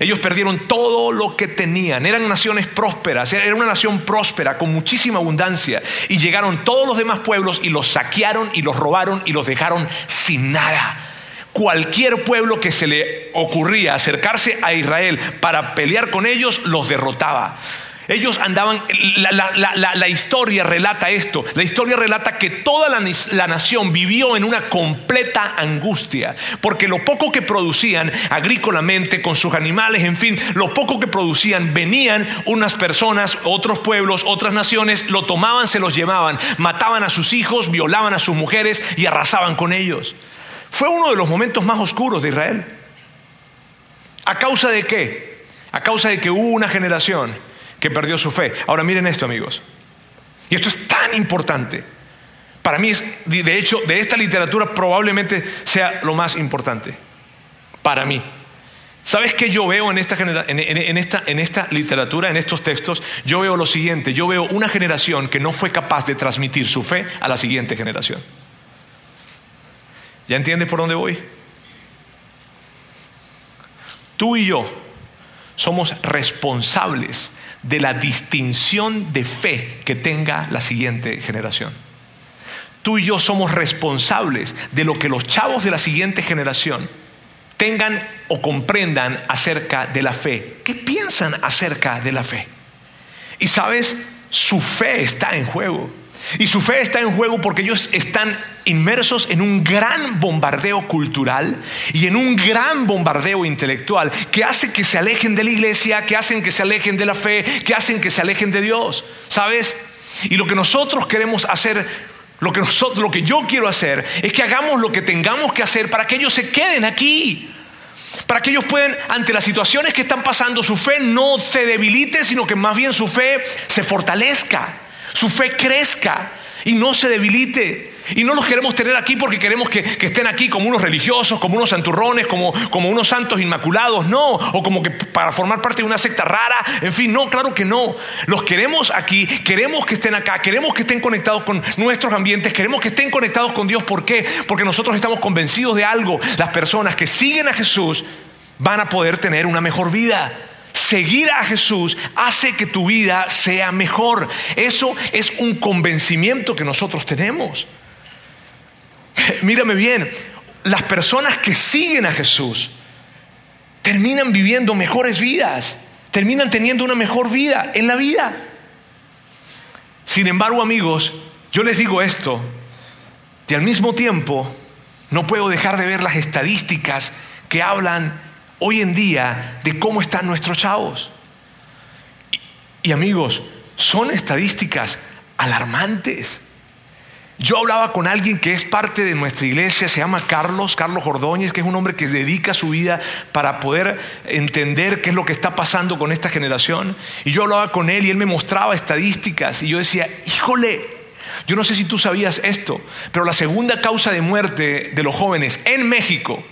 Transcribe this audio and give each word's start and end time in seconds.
Ellos 0.00 0.18
perdieron 0.18 0.66
todo 0.66 1.12
lo 1.12 1.36
que 1.36 1.46
tenían. 1.46 2.04
Eran 2.04 2.28
naciones 2.28 2.66
prósperas. 2.66 3.32
Era 3.32 3.54
una 3.54 3.64
nación 3.64 4.00
próspera 4.00 4.58
con 4.58 4.74
muchísima 4.74 5.20
abundancia. 5.20 5.80
Y 6.08 6.18
llegaron 6.18 6.64
todos 6.64 6.86
los 6.86 6.98
demás 6.98 7.20
pueblos 7.20 7.60
y 7.62 7.68
los 7.68 7.88
saquearon 7.88 8.50
y 8.54 8.62
los 8.62 8.74
robaron 8.74 9.22
y 9.24 9.32
los 9.32 9.46
dejaron 9.46 9.88
sin 10.08 10.50
nada 10.52 11.13
cualquier 11.54 12.24
pueblo 12.24 12.60
que 12.60 12.72
se 12.72 12.86
le 12.86 13.30
ocurría 13.32 13.94
acercarse 13.94 14.58
a 14.60 14.74
Israel 14.74 15.18
para 15.40 15.74
pelear 15.74 16.10
con 16.10 16.26
ellos, 16.26 16.60
los 16.64 16.88
derrotaba. 16.88 17.58
Ellos 18.06 18.38
andaban, 18.38 18.82
la, 19.16 20.08
historia 20.08 20.62
relata 20.62 21.08
esto, 21.08 21.42
la 21.54 21.62
historia 21.62 21.96
relata 21.96 22.36
que 22.36 22.50
toda 22.50 22.88
la, 22.90 23.46
nación 23.46 23.92
vivió 23.92 24.36
en 24.36 24.44
una 24.44 24.68
completa 24.68 25.54
angustia, 25.56 26.36
porque 26.60 26.86
lo 26.86 27.02
poco 27.02 27.32
que 27.32 27.40
producían 27.40 28.12
agrícolamente, 28.28 29.22
con 29.22 29.36
sus 29.36 29.54
animales, 29.54 30.04
en 30.04 30.18
fin, 30.18 30.38
lo 30.54 30.74
poco 30.74 31.00
que 31.00 31.06
producían, 31.06 31.72
venían 31.72 32.28
unas 32.44 32.74
personas, 32.74 33.38
otros 33.44 33.78
pueblos, 33.78 34.22
otras 34.26 34.52
naciones, 34.52 35.08
lo 35.08 35.24
tomaban, 35.24 35.66
se 35.66 35.78
los 35.78 35.94
llevaban, 35.94 36.38
mataban 36.58 37.04
a 37.04 37.10
sus 37.10 37.32
hijos, 37.32 37.70
violaban 37.70 38.12
a 38.12 38.18
sus 38.18 38.36
mujeres 38.36 38.82
y 38.98 39.06
arrasaban 39.06 39.54
con 39.54 39.72
ellos. 39.72 40.14
Fue 40.74 40.88
uno 40.88 41.10
de 41.10 41.14
los 41.14 41.28
momentos 41.28 41.64
más 41.64 41.78
oscuros 41.78 42.20
de 42.20 42.30
Israel. 42.30 42.64
¿A 44.24 44.36
causa 44.40 44.70
de 44.70 44.82
qué? 44.82 45.44
A 45.70 45.80
causa 45.80 46.08
de 46.08 46.18
que 46.18 46.30
hubo 46.30 46.48
una 46.48 46.68
generación 46.68 47.32
que 47.78 47.92
perdió 47.92 48.18
su 48.18 48.32
fe. 48.32 48.52
Ahora 48.66 48.82
miren 48.82 49.06
esto, 49.06 49.24
amigos. 49.24 49.62
Y 50.50 50.56
esto 50.56 50.68
es 50.68 50.88
tan 50.88 51.14
importante. 51.14 51.84
Para 52.60 52.78
mí, 52.78 52.90
es, 52.90 53.04
de 53.24 53.56
hecho, 53.56 53.78
de 53.86 54.00
esta 54.00 54.16
literatura 54.16 54.74
probablemente 54.74 55.44
sea 55.62 56.00
lo 56.02 56.16
más 56.16 56.34
importante. 56.34 56.92
Para 57.80 58.04
mí. 58.04 58.20
¿Sabes 59.04 59.32
qué 59.32 59.50
yo 59.50 59.68
veo 59.68 59.92
en 59.92 59.98
esta, 59.98 60.16
en, 60.48 60.98
esta, 60.98 61.22
en 61.24 61.38
esta 61.38 61.68
literatura, 61.70 62.30
en 62.30 62.36
estos 62.36 62.64
textos? 62.64 63.00
Yo 63.24 63.38
veo 63.38 63.56
lo 63.56 63.66
siguiente, 63.66 64.12
yo 64.12 64.26
veo 64.26 64.42
una 64.50 64.68
generación 64.68 65.28
que 65.28 65.38
no 65.38 65.52
fue 65.52 65.70
capaz 65.70 66.04
de 66.06 66.16
transmitir 66.16 66.66
su 66.66 66.82
fe 66.82 67.06
a 67.20 67.28
la 67.28 67.36
siguiente 67.36 67.76
generación. 67.76 68.20
¿Ya 70.28 70.36
entiendes 70.36 70.68
por 70.68 70.78
dónde 70.78 70.94
voy? 70.94 71.18
Tú 74.16 74.36
y 74.36 74.46
yo 74.46 74.70
somos 75.56 76.00
responsables 76.02 77.32
de 77.62 77.80
la 77.80 77.94
distinción 77.94 79.12
de 79.12 79.24
fe 79.24 79.80
que 79.84 79.94
tenga 79.94 80.46
la 80.50 80.60
siguiente 80.60 81.20
generación. 81.20 81.72
Tú 82.82 82.98
y 82.98 83.04
yo 83.04 83.18
somos 83.18 83.52
responsables 83.52 84.54
de 84.72 84.84
lo 84.84 84.92
que 84.92 85.08
los 85.08 85.26
chavos 85.26 85.64
de 85.64 85.70
la 85.70 85.78
siguiente 85.78 86.22
generación 86.22 86.88
tengan 87.56 88.06
o 88.28 88.42
comprendan 88.42 89.22
acerca 89.28 89.86
de 89.86 90.02
la 90.02 90.12
fe. 90.12 90.58
¿Qué 90.64 90.74
piensan 90.74 91.34
acerca 91.42 92.00
de 92.00 92.12
la 92.12 92.22
fe? 92.22 92.46
Y 93.38 93.48
sabes, 93.48 93.96
su 94.28 94.60
fe 94.60 95.02
está 95.02 95.36
en 95.36 95.46
juego. 95.46 95.90
Y 96.38 96.46
su 96.46 96.60
fe 96.60 96.80
está 96.80 97.00
en 97.00 97.14
juego 97.14 97.40
porque 97.40 97.62
ellos 97.62 97.88
están 97.92 98.38
inmersos 98.64 99.28
en 99.30 99.40
un 99.40 99.62
gran 99.62 100.20
bombardeo 100.20 100.88
cultural 100.88 101.56
y 101.92 102.06
en 102.06 102.16
un 102.16 102.34
gran 102.34 102.86
bombardeo 102.86 103.44
intelectual 103.44 104.10
que 104.30 104.42
hace 104.42 104.72
que 104.72 104.84
se 104.84 104.98
alejen 104.98 105.34
de 105.34 105.44
la 105.44 105.50
iglesia, 105.50 106.04
que 106.06 106.16
hacen 106.16 106.42
que 106.42 106.50
se 106.50 106.62
alejen 106.62 106.96
de 106.96 107.06
la 107.06 107.14
fe, 107.14 107.44
que 107.64 107.74
hacen 107.74 108.00
que 108.00 108.10
se 108.10 108.20
alejen 108.20 108.50
de 108.50 108.62
Dios. 108.62 109.04
¿Sabes? 109.28 109.76
Y 110.24 110.36
lo 110.36 110.46
que 110.46 110.54
nosotros 110.54 111.06
queremos 111.06 111.44
hacer, 111.44 111.86
lo 112.40 112.52
que, 112.52 112.60
nosotros, 112.60 112.98
lo 112.98 113.10
que 113.10 113.22
yo 113.22 113.42
quiero 113.46 113.68
hacer, 113.68 114.04
es 114.22 114.32
que 114.32 114.42
hagamos 114.42 114.80
lo 114.80 114.90
que 114.90 115.02
tengamos 115.02 115.52
que 115.52 115.62
hacer 115.62 115.90
para 115.90 116.06
que 116.06 116.16
ellos 116.16 116.32
se 116.32 116.50
queden 116.50 116.84
aquí. 116.84 117.50
Para 118.26 118.40
que 118.40 118.50
ellos 118.50 118.64
puedan, 118.64 118.96
ante 119.08 119.32
las 119.32 119.44
situaciones 119.44 119.92
que 119.92 120.02
están 120.02 120.22
pasando, 120.22 120.62
su 120.62 120.76
fe 120.76 121.00
no 121.00 121.38
se 121.38 121.66
debilite, 121.66 122.24
sino 122.24 122.46
que 122.46 122.54
más 122.54 122.76
bien 122.76 122.92
su 122.92 123.08
fe 123.08 123.44
se 123.66 123.82
fortalezca 123.82 124.83
su 125.14 125.30
fe 125.30 125.56
crezca 125.56 126.32
y 126.64 126.74
no 126.74 126.92
se 126.92 127.08
debilite. 127.08 127.94
Y 128.16 128.24
no 128.24 128.34
los 128.34 128.44
queremos 128.44 128.74
tener 128.74 128.94
aquí 128.96 129.16
porque 129.16 129.38
queremos 129.38 129.70
que, 129.70 129.78
estén 129.78 130.26
aquí 130.26 130.50
como 130.50 130.68
unos 130.68 130.82
religiosos, 130.82 131.40
como 131.40 131.56
unos 131.56 131.70
santurrones, 131.70 132.26
como, 132.26 132.52
como 132.68 132.90
unos 132.90 133.08
santos 133.08 133.40
inmaculados, 133.40 134.06
no, 134.06 134.32
o 134.32 134.62
como 134.62 134.82
que 134.82 134.90
para 134.90 135.32
formar 135.32 135.62
parte 135.62 135.80
de 135.80 135.86
una 135.86 135.96
secta 135.96 136.22
rara, 136.22 136.56
en 136.82 136.92
fin, 136.92 137.12
no, 137.14 137.30
claro 137.30 137.54
que 137.54 137.64
no. 137.64 137.96
Los 138.26 138.42
queremos 138.42 138.92
aquí, 138.94 139.26
queremos 139.26 139.86
que 139.86 139.94
estén 139.94 140.14
acá, 140.14 140.38
queremos 140.42 140.74
que 140.74 140.82
estén 140.82 141.00
conectados 141.00 141.44
con 141.44 141.62
nuestros 141.78 142.12
ambientes, 142.12 142.52
queremos 142.52 142.82
que 142.82 142.88
estén 142.88 143.10
conectados 143.10 143.52
con 143.52 143.66
Dios. 143.66 143.82
¿Por 143.84 144.04
qué? 144.04 144.26
Porque 144.46 144.64
nosotros 144.64 144.94
estamos 144.94 145.18
convencidos 145.20 145.74
de 145.74 145.84
algo. 145.84 146.20
Las 146.36 146.50
personas 146.50 146.94
que 146.96 147.06
siguen 147.06 147.48
a 147.48 147.54
Jesús 147.54 148.04
van 148.58 148.80
a 148.80 148.88
poder 148.90 149.16
tener 149.16 149.46
una 149.46 149.62
mejor 149.62 149.90
vida. 149.90 150.30
Seguir 150.74 151.30
a 151.30 151.44
Jesús 151.44 151.96
hace 152.16 152.52
que 152.56 152.66
tu 152.66 152.86
vida 152.86 153.30
sea 153.30 153.70
mejor. 153.70 154.28
Eso 154.56 154.94
es 155.12 155.32
un 155.38 155.54
convencimiento 155.54 156.56
que 156.56 156.64
nosotros 156.64 157.06
tenemos. 157.06 157.68
Mírame 159.42 159.76
bien, 159.76 160.10
las 160.64 160.82
personas 160.82 161.38
que 161.38 161.54
siguen 161.54 162.06
a 162.06 162.10
Jesús 162.10 162.70
terminan 163.82 164.32
viviendo 164.32 164.74
mejores 164.74 165.20
vidas, 165.20 165.76
terminan 166.10 166.50
teniendo 166.50 166.82
una 166.82 166.96
mejor 166.96 167.30
vida 167.30 167.70
en 167.74 167.86
la 167.86 167.94
vida. 167.94 168.34
Sin 170.04 170.26
embargo, 170.26 170.60
amigos, 170.60 171.12
yo 171.52 171.62
les 171.62 171.78
digo 171.78 172.02
esto, 172.02 172.40
y 173.46 173.54
al 173.54 173.62
mismo 173.62 173.94
tiempo 173.94 174.52
no 175.10 175.26
puedo 175.26 175.48
dejar 175.48 175.76
de 175.76 175.86
ver 175.86 176.02
las 176.02 176.16
estadísticas 176.16 177.12
que 177.48 177.62
hablan 177.62 178.23
hoy 178.58 178.80
en 178.80 178.94
día 178.94 179.60
de 179.64 179.78
cómo 179.78 180.00
están 180.00 180.26
nuestros 180.26 180.58
chavos. 180.58 181.10
Y, 182.82 182.92
amigos, 182.92 183.42
son 183.76 184.10
estadísticas 184.10 184.98
alarmantes. 185.36 186.42
Yo 187.38 187.58
hablaba 187.58 187.92
con 187.92 188.06
alguien 188.06 188.38
que 188.38 188.52
es 188.52 188.62
parte 188.62 189.02
de 189.02 189.14
nuestra 189.14 189.46
iglesia, 189.46 189.88
se 189.88 189.98
llama 189.98 190.20
Carlos, 190.24 190.76
Carlos 190.76 191.02
Ordóñez, 191.04 191.52
que 191.52 191.62
es 191.62 191.66
un 191.66 191.74
hombre 191.74 191.96
que 191.96 192.06
dedica 192.06 192.54
su 192.54 192.70
vida 192.70 193.00
para 193.32 193.58
poder 193.58 193.98
entender 194.26 195.02
qué 195.02 195.10
es 195.10 195.16
lo 195.16 195.24
que 195.24 195.32
está 195.32 195.56
pasando 195.56 195.98
con 195.98 196.12
esta 196.12 196.28
generación. 196.28 196.94
Y 197.24 197.32
yo 197.32 197.42
hablaba 197.42 197.72
con 197.72 197.90
él 197.90 198.06
y 198.06 198.10
él 198.10 198.16
me 198.16 198.26
mostraba 198.26 198.74
estadísticas 198.74 199.62
y 199.62 199.68
yo 199.68 199.78
decía, 199.78 200.06
híjole, 200.26 200.80
yo 201.46 201.56
no 201.56 201.64
sé 201.64 201.74
si 201.74 201.84
tú 201.84 201.98
sabías 201.98 202.40
esto, 202.44 202.80
pero 203.10 203.24
la 203.24 203.32
segunda 203.32 203.80
causa 203.80 204.12
de 204.12 204.20
muerte 204.20 204.92
de 204.94 205.02
los 205.02 205.14
jóvenes 205.14 205.60
en 205.64 205.88
México 205.88 206.42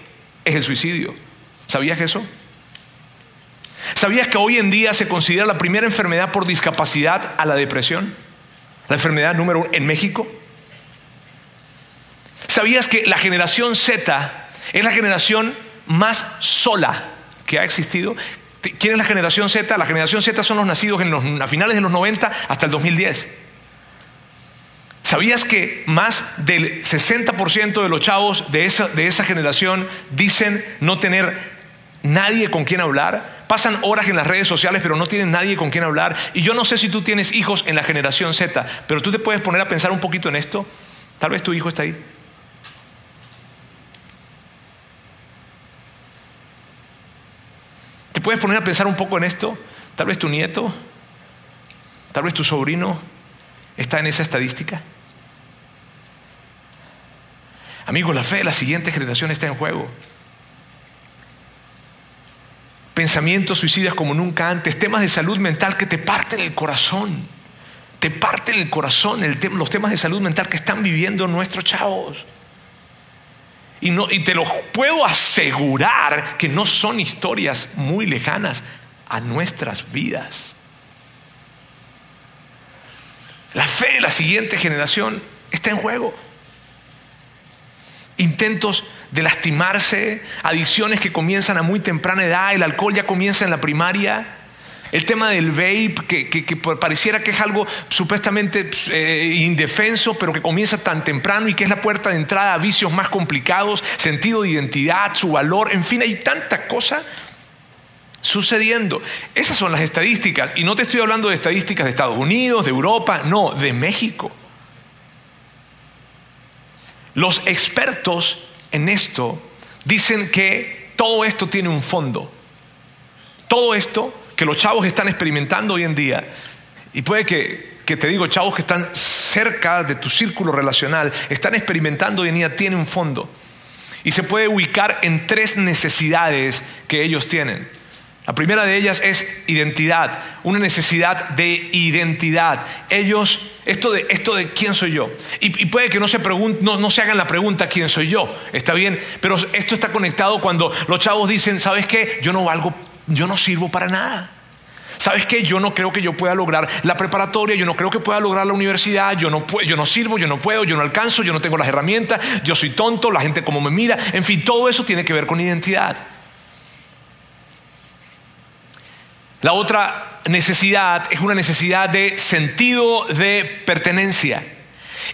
es 0.45 0.57
el 0.57 0.65
suicidio. 0.65 1.15
¿Sabías 1.67 2.01
eso? 2.01 2.25
¿Sabías 3.95 4.29
que 4.29 4.39
hoy 4.39 4.59
en 4.59 4.71
día 4.71 4.95
se 4.95 5.09
considera 5.09 5.47
la 5.47 5.59
primera 5.59 5.87
enfermedad 5.87 6.33
por 6.33 6.47
discapacidad 6.47 7.33
a 7.37 7.47
la 7.47 7.55
depresión? 7.55 8.15
La 8.89 8.97
enfermedad 8.97 9.35
número 9.35 9.61
uno 9.61 9.69
en 9.73 9.87
México. 9.87 10.27
¿Sabías 12.49 12.89
que 12.89 13.07
la 13.07 13.17
generación 13.17 13.77
Z 13.77 14.49
es 14.73 14.85
la 14.85 14.91
generación 14.91 15.55
más 15.87 16.37
sola 16.41 17.05
que 17.47 17.59
ha 17.59 17.65
existido? 17.65 18.15
¿Quién 18.79 18.93
es 18.93 18.99
la 18.99 19.05
generación 19.05 19.49
Z? 19.49 19.77
La 19.77 19.87
generación 19.87 20.23
Z 20.23 20.43
son 20.45 20.57
los 20.57 20.67
nacidos 20.67 21.01
en 21.03 21.43
a 21.43 21.47
finales 21.47 21.75
de 21.75 21.81
los 21.81 21.91
90 21.91 22.31
hasta 22.49 22.67
el 22.67 22.73
2010. 22.73 23.39
¿Sabías 25.03 25.45
que 25.45 25.83
más 25.87 26.23
del 26.39 26.83
60% 26.83 27.83
de 27.83 27.89
los 27.89 28.01
chavos 28.01 28.51
de 28.53 28.65
esa, 28.65 28.89
de 28.89 29.09
esa 29.09 29.25
generación 29.25 29.87
dicen 30.11 30.65
no 30.81 31.01
tener 31.01 31.52
nadie 32.03 32.51
con 32.51 32.65
quien 32.65 32.81
hablar, 32.81 33.45
pasan 33.49 33.77
horas 33.83 34.09
en 34.09 34.17
las 34.17 34.27
redes 34.27 34.49
sociales 34.49 34.83
pero 34.83 34.97
no 34.97 35.07
tienen 35.07 35.31
nadie 35.31 35.57
con 35.57 35.71
quien 35.71 35.85
hablar. 35.85 36.17
Y 36.35 36.43
yo 36.43 36.55
no 36.55 36.65
sé 36.65 36.79
si 36.79 36.89
tú 36.89 37.03
tienes 37.03 37.33
hijos 37.33 37.65
en 37.67 37.77
la 37.77 37.83
generación 37.83 38.35
Z, 38.35 38.67
pero 38.87 39.03
tú 39.03 39.13
te 39.13 39.19
puedes 39.19 39.41
poner 39.41 39.61
a 39.61 39.69
pensar 39.69 39.91
un 39.91 40.01
poquito 40.01 40.29
en 40.29 40.37
esto. 40.37 40.67
Tal 41.19 41.31
vez 41.31 41.43
tu 41.43 41.53
hijo 41.53 41.69
está 41.69 41.83
ahí. 41.83 41.97
¿Te 48.13 48.21
puedes 48.21 48.41
poner 48.41 48.59
a 48.59 48.65
pensar 48.65 48.87
un 48.87 48.97
poco 48.97 49.17
en 49.19 49.25
esto? 49.25 49.57
Tal 49.97 50.07
vez 50.07 50.19
tu 50.19 50.29
nieto, 50.29 50.73
tal 52.13 52.25
vez 52.25 52.35
tu 52.35 52.45
sobrino 52.45 52.99
está 53.77 54.01
en 54.01 54.07
esa 54.07 54.23
estadística. 54.23 54.81
Amigos, 57.87 58.15
la 58.15 58.23
fe 58.23 58.37
de 58.37 58.45
la 58.45 58.53
siguiente 58.53 58.93
generación 58.93 59.31
está 59.31 59.47
en 59.47 59.55
juego 59.55 59.89
pensamientos 63.03 63.59
suicidas 63.59 63.95
como 63.95 64.15
nunca 64.15 64.49
antes, 64.49 64.79
temas 64.79 65.01
de 65.01 65.09
salud 65.09 65.37
mental 65.37 65.77
que 65.77 65.87
te 65.87 65.99
parten 65.99 66.39
el 66.39 66.55
corazón, 66.55 67.27
te 67.99 68.11
parten 68.11 68.61
el 68.61 68.71
corazón 68.71 69.23
los 69.55 69.71
temas 69.71 69.91
de 69.91 69.97
salud 69.97 70.21
mental 70.21 70.49
que 70.49 70.57
están 70.57 70.85
viviendo 70.85 71.27
nuestros 71.27 71.65
chavos. 71.65 72.25
Y, 73.81 73.91
no, 73.91 74.09
y 74.09 74.21
te 74.21 74.37
lo 74.37 74.45
puedo 74.71 75.05
asegurar 75.05 76.37
que 76.39 76.49
no 76.49 76.65
son 76.65 77.01
historias 77.01 77.71
muy 77.75 78.07
lejanas 78.07 78.63
a 79.09 79.19
nuestras 79.19 79.91
vidas. 79.91 80.55
La 83.55 83.67
fe 83.67 83.95
de 83.95 84.01
la 84.01 84.11
siguiente 84.11 84.57
generación 84.57 85.21
está 85.51 85.71
en 85.71 85.77
juego. 85.79 86.15
Intentos 88.17 88.85
de 89.11 89.23
lastimarse, 89.23 90.23
adicciones 90.43 91.01
que 91.01 91.13
comienzan 91.13 91.57
a 91.59 91.63
muy 91.63 91.81
temprana 91.81 92.25
edad, 92.25 92.55
el 92.55 92.63
alcohol 92.63 92.95
ya 92.95 93.07
comienza 93.07 93.45
en 93.45 93.51
la 93.51 93.61
primaria, 93.61 94.27
el 94.93 95.07
tema 95.07 95.31
del 95.31 95.51
vape, 95.51 95.95
que, 96.07 96.57
pareciera 96.57 97.23
que 97.23 97.31
es 97.31 97.41
algo 97.41 97.67
supuestamente 97.89 98.71
eh, 98.91 99.35
indefenso, 99.39 100.15
pero 100.15 100.35
que 100.35 100.43
comienza 100.43 100.77
tan 100.77 101.03
temprano 101.03 101.49
y 101.49 101.55
que 101.55 101.65
es 101.65 101.71
la 101.71 101.81
puerta 101.81 102.11
de 102.11 102.17
entrada 102.17 102.53
a 102.53 102.59
vicios 102.59 102.93
más 102.93 103.09
complicados, 103.09 103.83
sentido 103.97 104.43
de 104.43 104.51
identidad, 104.51 105.15
su 105.15 105.33
valor, 105.33 105.73
en 105.73 105.85
fin, 105.85 106.03
hay 106.03 106.17
tanta 106.17 106.69
cosa 106.69 107.03
sucediendo. 108.21 109.01
Esas 109.35 109.57
son 109.57 109.73
las 109.73 109.81
estadísticas, 109.81 110.53
y 110.57 110.65
no 110.65 110.77
te 110.77 110.83
estoy 110.83 111.01
hablando 111.01 111.31
de 111.31 111.37
estadísticas 111.37 111.85
de 111.85 111.91
Estados 111.91 112.19
Unidos, 112.19 112.67
de 112.67 112.71
Europa, 112.71 113.23
no, 113.25 113.53
de 113.53 113.73
México. 113.73 114.31
Los 117.15 117.43
expertos 117.47 118.45
en 118.71 118.89
esto 118.89 119.41
dicen 119.85 120.31
que 120.31 120.91
todo 120.97 121.25
esto 121.25 121.49
tiene 121.49 121.69
un 121.69 121.83
fondo. 121.83 122.31
Todo 123.49 123.75
esto 123.75 124.15
que 124.37 124.45
los 124.45 124.57
chavos 124.57 124.87
están 124.87 125.09
experimentando 125.09 125.75
hoy 125.75 125.85
en 125.85 125.95
día, 125.95 126.25
y 126.95 127.03
puede 127.03 127.25
que, 127.25 127.79
que 127.85 127.97
te 127.97 128.07
digo, 128.07 128.27
chavos 128.27 128.55
que 128.55 128.63
están 128.63 128.87
cerca 128.95 129.83
de 129.85 129.95
tu 129.95 130.11
círculo 130.11 130.53
relacional, 130.53 131.13
están 131.29 131.55
experimentando 131.55 132.23
hoy 132.23 132.29
en 132.29 132.35
día, 132.37 132.57
tiene 132.57 132.77
un 132.77 132.87
fondo. 132.87 133.29
Y 134.05 134.13
se 134.13 134.23
puede 134.23 134.49
ubicar 134.49 134.99
en 135.03 135.27
tres 135.27 135.57
necesidades 135.57 136.63
que 136.89 137.03
ellos 137.03 137.29
tienen. 137.29 137.69
La 138.25 138.37
primera 138.37 138.65
de 138.65 138.77
ellas 138.77 139.01
es 139.05 139.43
identidad, 139.49 140.21
una 140.45 140.61
necesidad 140.61 141.31
de 141.31 141.71
identidad. 141.73 142.65
Ellos, 142.89 143.51
esto 143.67 143.91
de, 143.91 144.07
esto 144.11 144.37
de 144.37 144.51
quién 144.51 144.75
soy 144.75 144.93
yo. 144.93 145.11
Y, 145.41 145.67
puede 145.67 145.89
que 145.89 145.99
no 145.99 146.07
se, 146.07 146.19
hagan 146.19 147.17
la 147.17 147.27
pregunta 147.27 147.69
quién 147.69 147.89
soy 147.89 148.09
yo, 148.09 148.33
está 148.53 148.75
bien, 148.75 149.01
pero 149.21 149.37
esto 149.53 149.75
está 149.75 149.89
conectado 149.89 150.41
cuando 150.41 150.73
los 150.87 151.01
chavos 151.01 151.29
dicen, 151.29 151.59
¿sabes 151.59 151.87
qué? 151.87 152.21
Yo 152.23 152.33
no 152.33 152.45
valgo, 152.45 152.73
yo 153.09 153.27
no 153.27 153.37
sirvo 153.37 153.69
para 153.69 153.89
nada. 153.89 154.31
¿Sabes 154.99 155.27
qué? 155.27 155.43
Yo 155.43 155.59
no 155.59 155.75
creo 155.75 155.93
que 155.93 156.01
yo 156.01 156.13
pueda 156.13 156.37
lograr 156.37 156.69
la 156.85 156.97
preparatoria, 156.97 157.57
yo 157.57 157.67
no 157.67 157.75
creo 157.75 157.91
que 157.91 157.99
pueda 157.99 158.21
lograr 158.21 158.47
la 158.47 158.53
universidad, 158.53 159.19
yo 159.19 159.31
no, 159.31 159.45
yo 159.67 159.77
no 159.77 159.85
sirvo, 159.85 160.17
yo 160.17 160.29
no 160.29 160.41
puedo, 160.41 160.63
yo 160.63 160.77
no 160.77 160.83
alcanzo, 160.83 161.25
yo 161.25 161.33
no 161.33 161.41
tengo 161.41 161.59
las 161.59 161.67
herramientas, 161.67 162.21
yo 162.45 162.55
soy 162.55 162.71
tonto, 162.71 163.11
la 163.11 163.21
gente 163.21 163.43
como 163.43 163.61
me 163.61 163.73
mira, 163.73 163.99
en 164.13 164.23
fin, 164.23 164.45
todo 164.45 164.69
eso 164.69 164.85
tiene 164.85 165.05
que 165.05 165.13
ver 165.13 165.27
con 165.27 165.41
identidad. 165.41 165.97
La 169.43 169.53
otra 169.53 170.21
necesidad 170.27 171.05
es 171.11 171.21
una 171.21 171.35
necesidad 171.35 171.89
de 171.89 172.17
sentido 172.17 173.05
de 173.07 173.63
pertenencia. 173.67 174.43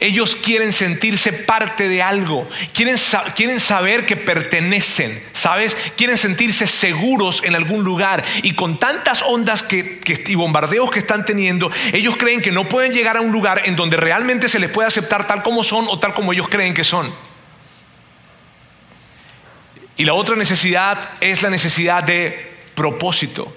Ellos 0.00 0.36
quieren 0.36 0.72
sentirse 0.72 1.32
parte 1.32 1.88
de 1.88 2.02
algo, 2.02 2.48
quieren, 2.74 2.96
quieren, 3.34 3.58
saber 3.58 4.04
que 4.04 4.16
pertenecen, 4.16 5.10
¿sabes? 5.32 5.74
Quieren 5.96 6.18
sentirse 6.18 6.66
seguros 6.66 7.42
en 7.42 7.56
algún 7.56 7.82
lugar. 7.84 8.22
Y 8.42 8.52
con 8.52 8.78
tantas 8.78 9.22
ondas 9.22 9.62
que, 9.62 10.00
y 10.26 10.34
bombardeos 10.34 10.90
que 10.90 10.98
están 10.98 11.24
teniendo, 11.24 11.72
ellos 11.94 12.16
creen 12.18 12.42
que 12.42 12.52
no 12.52 12.68
pueden 12.68 12.92
llegar 12.92 13.16
a 13.16 13.22
un 13.22 13.32
lugar 13.32 13.62
en 13.64 13.76
donde 13.76 13.96
realmente 13.96 14.48
se 14.48 14.58
les 14.58 14.70
puede 14.70 14.88
aceptar 14.88 15.26
tal 15.26 15.42
como 15.42 15.64
son 15.64 15.86
o 15.88 15.98
tal 15.98 16.12
como 16.12 16.34
ellos 16.34 16.48
creen 16.48 16.74
que 16.74 16.84
son. 16.84 17.10
Y 19.96 20.04
la 20.04 20.12
otra 20.12 20.36
necesidad 20.36 20.98
es 21.20 21.42
la 21.42 21.50
necesidad 21.50 22.04
de 22.04 22.56
propósito 22.74 23.52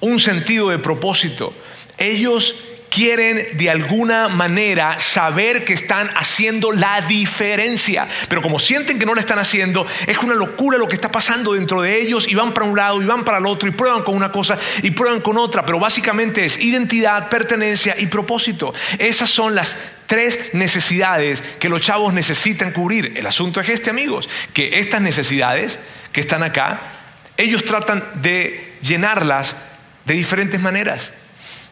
un 0.00 0.18
sentido 0.18 0.70
de 0.70 0.78
propósito. 0.78 1.54
Ellos 1.98 2.54
quieren 2.90 3.56
de 3.56 3.70
alguna 3.70 4.28
manera 4.28 4.98
saber 5.00 5.64
que 5.64 5.72
están 5.72 6.10
haciendo 6.16 6.72
la 6.72 7.00
diferencia, 7.00 8.06
pero 8.28 8.42
como 8.42 8.58
sienten 8.58 8.98
que 8.98 9.06
no 9.06 9.14
la 9.14 9.20
están 9.20 9.38
haciendo, 9.38 9.86
es 10.06 10.18
una 10.18 10.34
locura 10.34 10.76
lo 10.76 10.88
que 10.88 10.96
está 10.96 11.10
pasando 11.10 11.52
dentro 11.54 11.82
de 11.82 12.00
ellos 12.00 12.28
y 12.28 12.34
van 12.34 12.52
para 12.52 12.66
un 12.66 12.76
lado 12.76 13.00
y 13.00 13.06
van 13.06 13.24
para 13.24 13.38
el 13.38 13.46
otro 13.46 13.68
y 13.68 13.72
prueban 13.72 14.02
con 14.02 14.16
una 14.16 14.32
cosa 14.32 14.58
y 14.82 14.90
prueban 14.90 15.20
con 15.20 15.38
otra, 15.38 15.64
pero 15.64 15.78
básicamente 15.78 16.44
es 16.44 16.58
identidad, 16.58 17.28
pertenencia 17.28 17.94
y 17.98 18.06
propósito. 18.06 18.74
Esas 18.98 19.30
son 19.30 19.54
las 19.54 19.76
tres 20.06 20.52
necesidades 20.52 21.42
que 21.60 21.68
los 21.68 21.80
chavos 21.80 22.12
necesitan 22.12 22.72
cubrir. 22.72 23.12
El 23.16 23.26
asunto 23.26 23.60
es 23.60 23.68
este, 23.68 23.90
amigos, 23.90 24.28
que 24.52 24.80
estas 24.80 25.00
necesidades 25.00 25.78
que 26.12 26.20
están 26.20 26.42
acá, 26.42 26.80
ellos 27.36 27.64
tratan 27.64 28.02
de 28.16 28.76
llenarlas 28.82 29.54
de 30.04 30.14
diferentes 30.14 30.60
maneras, 30.60 31.12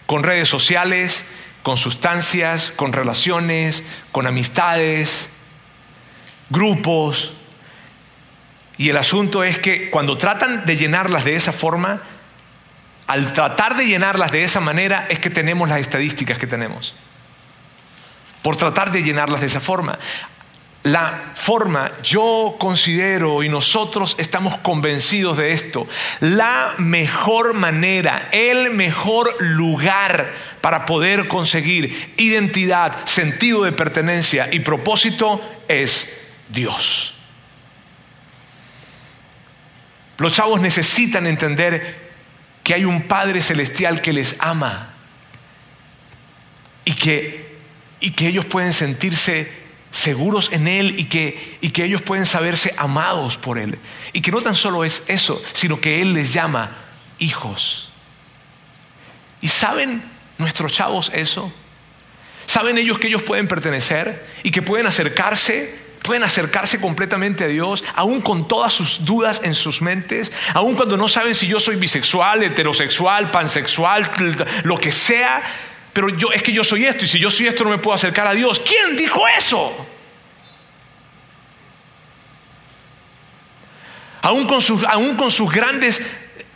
con 0.07 0.23
redes 0.23 0.49
sociales, 0.49 1.25
con 1.63 1.77
sustancias, 1.77 2.73
con 2.75 2.93
relaciones, 2.93 3.85
con 4.13 4.27
amistades, 4.27 5.31
grupos. 6.51 7.35
Y 8.77 8.91
el 8.91 8.97
asunto 8.97 9.45
es 9.45 9.59
que 9.59 9.91
cuando 9.91 10.17
tratan 10.17 10.65
de 10.65 10.77
llenarlas 10.77 11.25
de 11.25 11.37
esa 11.37 11.53
forma, 11.53 12.01
al 13.07 13.33
tratar 13.33 13.77
de 13.77 13.87
llenarlas 13.87 14.31
de 14.31 14.45
esa 14.45 14.61
manera 14.61 15.07
es 15.09 15.19
que 15.19 15.31
tenemos 15.31 15.69
las 15.69 15.81
estadísticas 15.81 16.39
que 16.39 16.47
tenemos. 16.47 16.95
Por 18.43 18.57
tratar 18.57 18.93
de 18.93 19.03
llenarlas 19.03 19.41
de 19.41 19.47
esa 19.47 19.61
forma 19.61 19.99
la 20.85 21.33
forma, 21.35 21.91
yo 22.03 22.57
considero 22.59 23.43
y 23.43 23.49
nosotros 23.49 24.15
estamos 24.19 24.57
convencidos 24.59 25.37
de 25.37 25.53
esto, 25.53 25.87
la 26.21 26.75
mejor 26.79 27.55
manera, 27.55 28.29
el 28.33 28.71
mejor 28.71 29.35
lugar 29.41 30.33
para 30.61 30.87
poder 30.87 31.29
conseguir 31.29 32.15
identidad, 32.17 33.05
sentido 33.07 33.65
de 33.65 33.73
pertenencia 33.73 34.49
y 34.53 34.61
propósito 34.61 35.41
es 35.69 36.29
Dios. 36.49 37.15
Los 40.19 40.33
chavos 40.33 40.61
necesitan 40.61 41.27
entender 41.27 42.09
que 42.65 42.75
hay 42.75 42.85
un 42.85 43.03
Padre 43.03 43.41
Celestial 43.41 44.01
que 44.01 44.13
les 44.13 44.37
ama 44.41 44.91
y 46.85 46.93
que, 46.95 47.57
y 48.01 48.11
que 48.11 48.27
ellos 48.27 48.45
pueden 48.45 48.73
sentirse 48.73 49.68
seguros 49.91 50.51
en 50.53 50.69
Él 50.69 50.95
y 50.99 51.05
que, 51.07 51.59
y 51.61 51.71
que 51.71 51.85
ellos 51.85 52.03
pueden 52.03 52.27
saberse 52.27 52.75
amados 52.77 53.37
por 53.37 53.59
Él. 53.59 53.79
Y 54.13 54.21
que 54.21 54.31
no 54.31 54.41
tan 54.41 54.57
solo 54.57 54.85
es 54.85 55.03
eso, 55.09 55.43
sino 55.53 55.81
que 55.81 56.01
Él 56.01 56.15
les 56.15 56.33
llama 56.33 56.71
hijos. 57.19 57.91
¿Y 59.41 59.49
saben 59.49 60.03
nuestros 60.39 60.73
chavos 60.73 61.11
eso? 61.15 61.53
¿Saben 62.47 62.79
ellos 62.79 62.99
que 62.99 63.09
ellos 63.09 63.23
pueden 63.23 63.47
pertenecer 63.47 64.27
y 64.43 64.51
que 64.51 64.63
pueden 64.63 64.87
acercarse? 64.87 65.89
Pueden 66.03 66.23
acercarse 66.23 66.81
completamente 66.81 67.45
a 67.45 67.49
Dios, 67.49 67.85
aún 67.95 68.23
con 68.23 68.49
todas 68.49 68.73
sus 68.73 69.05
dudas 69.05 69.43
en 69.45 69.55
sus 69.55 69.83
mentes, 69.83 70.33
aún 70.55 70.75
cuando 70.75 70.97
no 70.97 71.09
saben 71.09 71.35
si 71.35 71.47
yo 71.47 71.61
soy 71.61 71.77
bisexual, 71.77 72.43
heterosexual, 72.43 73.31
pansexual, 73.31 74.11
lo 74.63 74.79
que 74.79 74.93
sea, 74.93 75.43
pero 75.93 76.09
yo 76.11 76.33
es 76.33 76.43
que 76.43 76.53
yo 76.53 76.65
soy 76.65 76.85
esto 76.87 77.05
y 77.05 77.09
si 77.09 77.19
yo 77.19 77.31
soy 77.31 77.47
esto 77.47 77.65
no 77.65 77.71
me 77.71 77.79
puedo 77.79 77.95
acercar 77.95 78.27
a 78.27 78.33
Dios. 78.33 78.61
¿Quién 78.61 78.97
dijo 78.97 79.27
eso? 79.29 79.87
Aún 84.23 84.47
con 84.47 84.61
sus, 84.61 84.85
aún 84.85 85.17
con 85.17 85.31
sus 85.31 85.51
grandes 85.51 86.01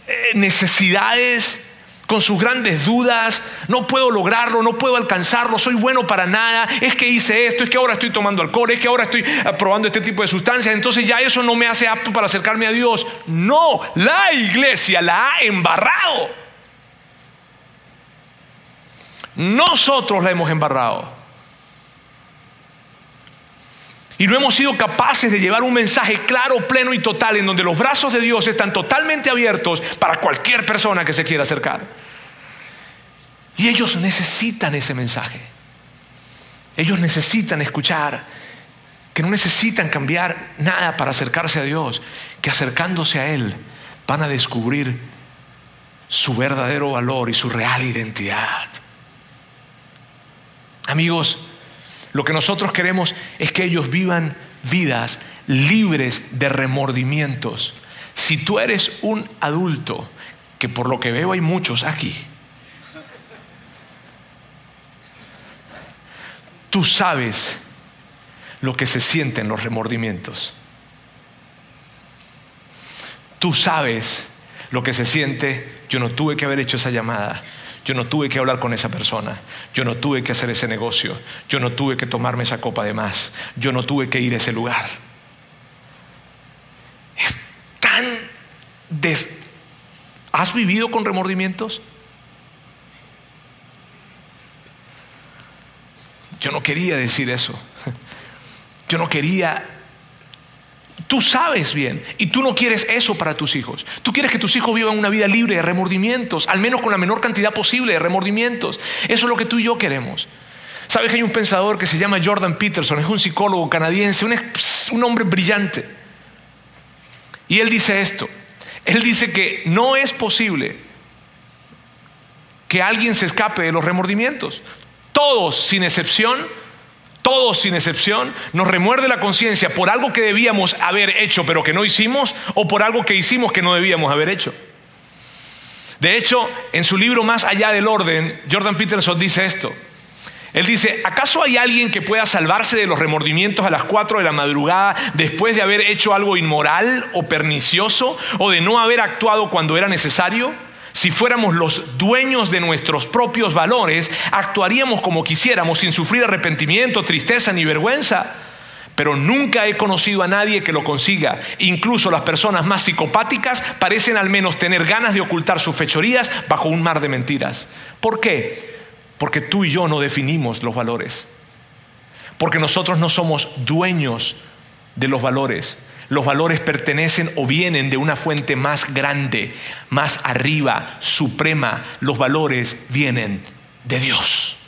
eh, 0.07 0.31
necesidades, 0.35 1.61
con 2.07 2.21
sus 2.21 2.39
grandes 2.39 2.85
dudas, 2.85 3.43
no 3.69 3.87
puedo 3.87 4.11
lograrlo, 4.11 4.63
no 4.63 4.77
puedo 4.77 4.97
alcanzarlo, 4.97 5.59
soy 5.59 5.75
bueno 5.75 6.07
para 6.07 6.27
nada, 6.27 6.69
es 6.81 6.95
que 6.95 7.09
hice 7.09 7.47
esto, 7.47 7.65
es 7.65 7.71
que 7.71 7.79
ahora 7.79 7.95
estoy 7.95 8.11
tomando 8.11 8.43
alcohol, 8.43 8.71
es 8.71 8.81
que 8.81 8.89
ahora 8.89 9.05
estoy 9.05 9.25
probando 9.59 9.89
este 9.89 10.01
tipo 10.01 10.23
de 10.23 10.29
sustancias, 10.29 10.75
entonces 10.75 11.07
ya 11.07 11.21
eso 11.21 11.43
no 11.43 11.55
me 11.55 11.67
hace 11.67 11.89
apto 11.89 12.13
para 12.13 12.27
acercarme 12.27 12.67
a 12.67 12.73
Dios. 12.73 13.07
No, 13.27 13.81
la 13.95 14.33
iglesia 14.35 15.01
la 15.01 15.31
ha 15.31 15.41
embarrado. 15.41 16.42
Nosotros 19.43 20.23
la 20.23 20.31
hemos 20.31 20.51
embarrado. 20.51 21.23
Y 24.19 24.27
no 24.29 24.37
hemos 24.37 24.55
sido 24.55 24.77
capaces 24.77 25.33
de 25.33 25.41
llevar 25.41 25.65
un 25.65 25.73
mensaje 25.73 26.21
claro, 26.27 26.69
pleno 26.69 26.95
y 26.95 27.01
total 27.01 27.39
en 27.39 27.47
donde 27.47 27.65
los 27.65 27.77
brazos 27.77 28.13
de 28.13 28.21
Dios 28.21 28.47
están 28.47 28.73
totalmente 28.73 29.31
abiertos 29.31 29.81
para 29.99 30.19
cualquier 30.19 30.65
persona 30.65 31.05
que 31.05 31.13
se 31.13 31.25
quiera 31.25 31.43
acercar. 31.43 31.81
Y 33.57 33.69
ellos 33.69 33.97
necesitan 33.97 34.77
ese 34.77 34.95
mensaje. 34.95 35.41
Ellos 36.77 37.01
necesitan 37.01 37.61
escuchar 37.63 38.25
que 39.13 39.23
no 39.23 39.29
necesitan 39.29 39.89
cambiar 39.89 40.53
nada 40.59 40.97
para 40.97 41.11
acercarse 41.11 41.59
a 41.59 41.65
Dios, 41.65 42.01
que 42.41 42.51
acercándose 42.51 43.19
a 43.19 43.27
Él 43.27 43.55
van 44.07 44.23
a 44.23 44.29
descubrir 44.29 44.99
su 46.09 46.37
verdadero 46.37 46.93
valor 46.93 47.29
y 47.29 47.35
su 47.35 47.51
real 47.51 47.83
identidad. 47.83 48.72
Amigos, 50.93 51.39
lo 52.13 52.23
que 52.23 52.35
nosotros 52.35 52.71
queremos 52.71 53.15
es 53.39 53.51
que 53.51 53.65
ellos 53.65 53.89
vivan 53.89 54.37
vidas 54.63 55.21
libres 55.47 56.39
de 56.39 56.51
remordimientos. 56.51 57.73
Si 58.13 58.37
tú 58.37 58.59
eres 58.59 58.99
un 59.01 59.27
adulto, 59.41 60.07
que 60.59 60.69
por 60.69 60.91
lo 60.91 61.01
que 61.01 61.11
veo 61.11 61.33
hay 61.33 61.41
muchos 61.41 61.83
aquí, 61.83 62.15
tú 66.69 66.85
sabes 66.85 67.57
lo 68.61 68.77
que 68.77 68.85
se 68.85 69.01
sienten 69.01 69.49
los 69.49 69.63
remordimientos. 69.63 70.53
Tú 73.39 73.55
sabes 73.55 74.25
lo 74.71 74.83
que 74.83 74.93
se 74.93 75.07
siente, 75.07 75.85
yo 75.89 76.01
no 76.01 76.11
tuve 76.11 76.37
que 76.37 76.45
haber 76.45 76.61
hecho 76.61 76.77
esa 76.77 76.91
llamada, 76.91 77.43
yo 77.85 77.95
no 77.95 78.07
tuve 78.07 78.29
que 78.29 78.39
hablar 78.39 78.59
con 78.59 78.73
esa 78.73 78.89
persona, 78.89 79.41
yo 79.75 79.85
no 79.85 79.97
tuve 79.97 80.23
que 80.23 80.33
hacer 80.33 80.51
ese 80.51 80.69
negocio, 80.69 81.19
yo 81.49 81.61
no 81.61 81.73
tuve 81.73 81.97
que 81.97 82.07
tomarme 82.07 82.45
esa 82.45 82.61
copa 82.61 82.85
de 82.85 82.93
más, 82.93 83.33
yo 83.57 83.73
no 83.73 83.85
tuve 83.85 84.09
que 84.09 84.21
ir 84.21 84.35
a 84.35 84.37
ese 84.37 84.53
lugar. 84.53 84.87
Es 87.17 87.35
tan... 87.81 88.05
¿Has 90.33 90.55
vivido 90.55 90.91
con 90.91 91.05
remordimientos? 91.05 91.81
Yo 96.41 96.51
no 96.51 96.63
quería 96.63 96.97
decir 96.97 97.31
eso. 97.31 97.59
Yo 98.89 98.99
no 98.99 99.09
quería 99.09 99.65
Tú 101.13 101.21
sabes 101.21 101.75
bien 101.75 102.03
y 102.17 102.29
tú 102.29 102.41
no 102.41 102.55
quieres 102.55 102.87
eso 102.89 103.15
para 103.15 103.35
tus 103.35 103.55
hijos. 103.55 103.85
Tú 104.03 104.15
quieres 104.15 104.33
que 104.33 104.39
tus 104.39 104.57
hijos 104.57 104.75
vivan 104.75 104.99
una 104.99 105.11
vida 105.11 105.29
libre 105.29 105.57
de 105.57 105.61
remordimientos, 105.61 106.49
al 106.49 106.59
menos 106.59 106.81
con 106.81 106.91
la 106.91 106.97
menor 106.97 107.21
cantidad 107.21 107.53
posible 107.53 107.93
de 107.93 107.99
remordimientos. 107.99 108.81
Eso 109.09 109.27
es 109.27 109.29
lo 109.29 109.37
que 109.37 109.45
tú 109.45 109.59
y 109.59 109.65
yo 109.65 109.77
queremos. 109.77 110.27
Sabes 110.87 111.11
que 111.11 111.17
hay 111.17 111.23
un 111.23 111.31
pensador 111.31 111.77
que 111.77 111.87
se 111.87 111.99
llama 111.99 112.17
Jordan 112.25 112.57
Peterson, 112.57 112.99
es 112.99 113.05
un 113.05 113.19
psicólogo 113.19 113.69
canadiense, 113.69 114.25
un, 114.25 115.05
hombre 115.05 115.25
brillante. 115.25 115.87
Y 117.47 117.61
él 117.61 117.69
dice 117.69 118.01
esto, 118.01 118.27
Él 118.87 119.03
dice 119.03 119.35
que 119.35 119.65
no 119.67 119.97
es 119.97 120.15
posible 120.15 120.79
que 122.69 122.81
alguien 122.81 123.15
se 123.15 123.27
escape 123.27 123.61
de 123.61 123.73
los 123.73 123.85
remordimientos. 123.85 124.63
Todos, 125.13 125.63
sin 125.63 125.83
excepción, 125.83 126.39
todos 127.23 127.61
sin 127.61 127.75
excepción, 127.75 128.35
nos 128.53 128.67
remuerde 128.67 129.09
la 129.09 129.21
conciencia 129.21 129.71
por 129.71 129.89
algo 129.89 130.13
que 130.13 130.21
debíamos 130.21 130.75
haber 130.81 131.11
hecho 131.11 131.47
pero 131.47 131.63
que 131.63 131.73
no 131.73 131.85
hicimos 131.85 132.35
o 132.55 132.69
por 132.69 132.83
algo 132.83 133.05
que 133.05 133.15
hicimos 133.15 133.53
que 133.53 133.63
no 133.63 133.75
debíamos 133.75 134.13
haber 134.13 134.29
hecho. 134.29 134.53
De 136.01 136.17
hecho, 136.17 136.49
en 136.73 136.83
su 136.83 136.97
libro 136.97 137.23
Más 137.23 137.45
allá 137.45 137.71
del 137.71 137.87
orden, 137.87 138.41
Jordan 138.51 138.77
Peterson 138.77 139.19
dice 139.19 139.47
esto. 139.47 139.73
Él 140.53 140.67
dice, 140.67 141.01
¿acaso 141.05 141.43
hay 141.43 141.57
alguien 141.57 141.91
que 141.91 142.03
pueda 142.03 142.27
salvarse 142.27 142.77
de 142.77 142.87
los 142.87 142.99
remordimientos 142.99 143.65
a 143.65 143.71
las 143.71 143.85
4 143.85 144.19
de 144.19 144.25
la 144.25 144.33
madrugada 144.33 144.97
después 145.15 145.57
de 145.57 145.63
haber 145.63 145.81
hecho 145.81 146.13
algo 146.13 146.37
inmoral 146.37 147.07
o 147.15 147.23
pernicioso 147.23 148.19
o 148.39 148.51
de 148.51 148.61
no 148.61 148.79
haber 148.79 149.01
actuado 149.01 149.49
cuando 149.49 149.79
era 149.79 149.89
necesario? 149.89 150.53
Si 150.93 151.11
fuéramos 151.11 151.55
los 151.55 151.97
dueños 151.99 152.51
de 152.51 152.61
nuestros 152.61 153.07
propios 153.07 153.55
valores, 153.55 154.11
actuaríamos 154.31 155.01
como 155.01 155.25
quisiéramos 155.25 155.79
sin 155.79 155.93
sufrir 155.93 156.25
arrepentimiento, 156.25 157.05
tristeza 157.05 157.53
ni 157.53 157.65
vergüenza. 157.65 158.35
Pero 158.95 159.17
nunca 159.17 159.67
he 159.67 159.77
conocido 159.77 160.23
a 160.23 160.29
nadie 160.29 160.63
que 160.63 160.73
lo 160.73 160.85
consiga. 160.85 161.41
Incluso 161.59 162.11
las 162.11 162.23
personas 162.23 162.67
más 162.67 162.83
psicopáticas 162.83 163.63
parecen 163.79 164.19
al 164.19 164.29
menos 164.29 164.59
tener 164.59 164.85
ganas 164.85 165.15
de 165.15 165.23
ocultar 165.23 165.61
sus 165.61 165.75
fechorías 165.75 166.31
bajo 166.47 166.69
un 166.69 166.83
mar 166.83 167.01
de 167.01 167.09
mentiras. 167.09 167.69
¿Por 168.01 168.21
qué? 168.21 168.77
Porque 169.17 169.41
tú 169.41 169.65
y 169.65 169.71
yo 169.71 169.89
no 169.89 169.99
definimos 169.99 170.63
los 170.63 170.75
valores. 170.75 171.27
Porque 172.37 172.59
nosotros 172.59 172.99
no 172.99 173.09
somos 173.09 173.49
dueños 173.65 174.37
de 174.97 175.09
los 175.09 175.23
valores. 175.23 175.79
Los 176.13 176.27
valores 176.27 176.61
pertenecen 176.61 177.31
o 177.37 177.47
vienen 177.47 177.89
de 177.89 177.97
una 177.97 178.17
fuente 178.17 178.55
más 178.55 178.93
grande, 178.93 179.55
más 179.89 180.21
arriba, 180.25 180.99
suprema. 181.01 181.85
Los 182.01 182.19
valores 182.19 182.77
vienen 182.91 183.43
de 183.85 183.99
Dios. 183.99 184.59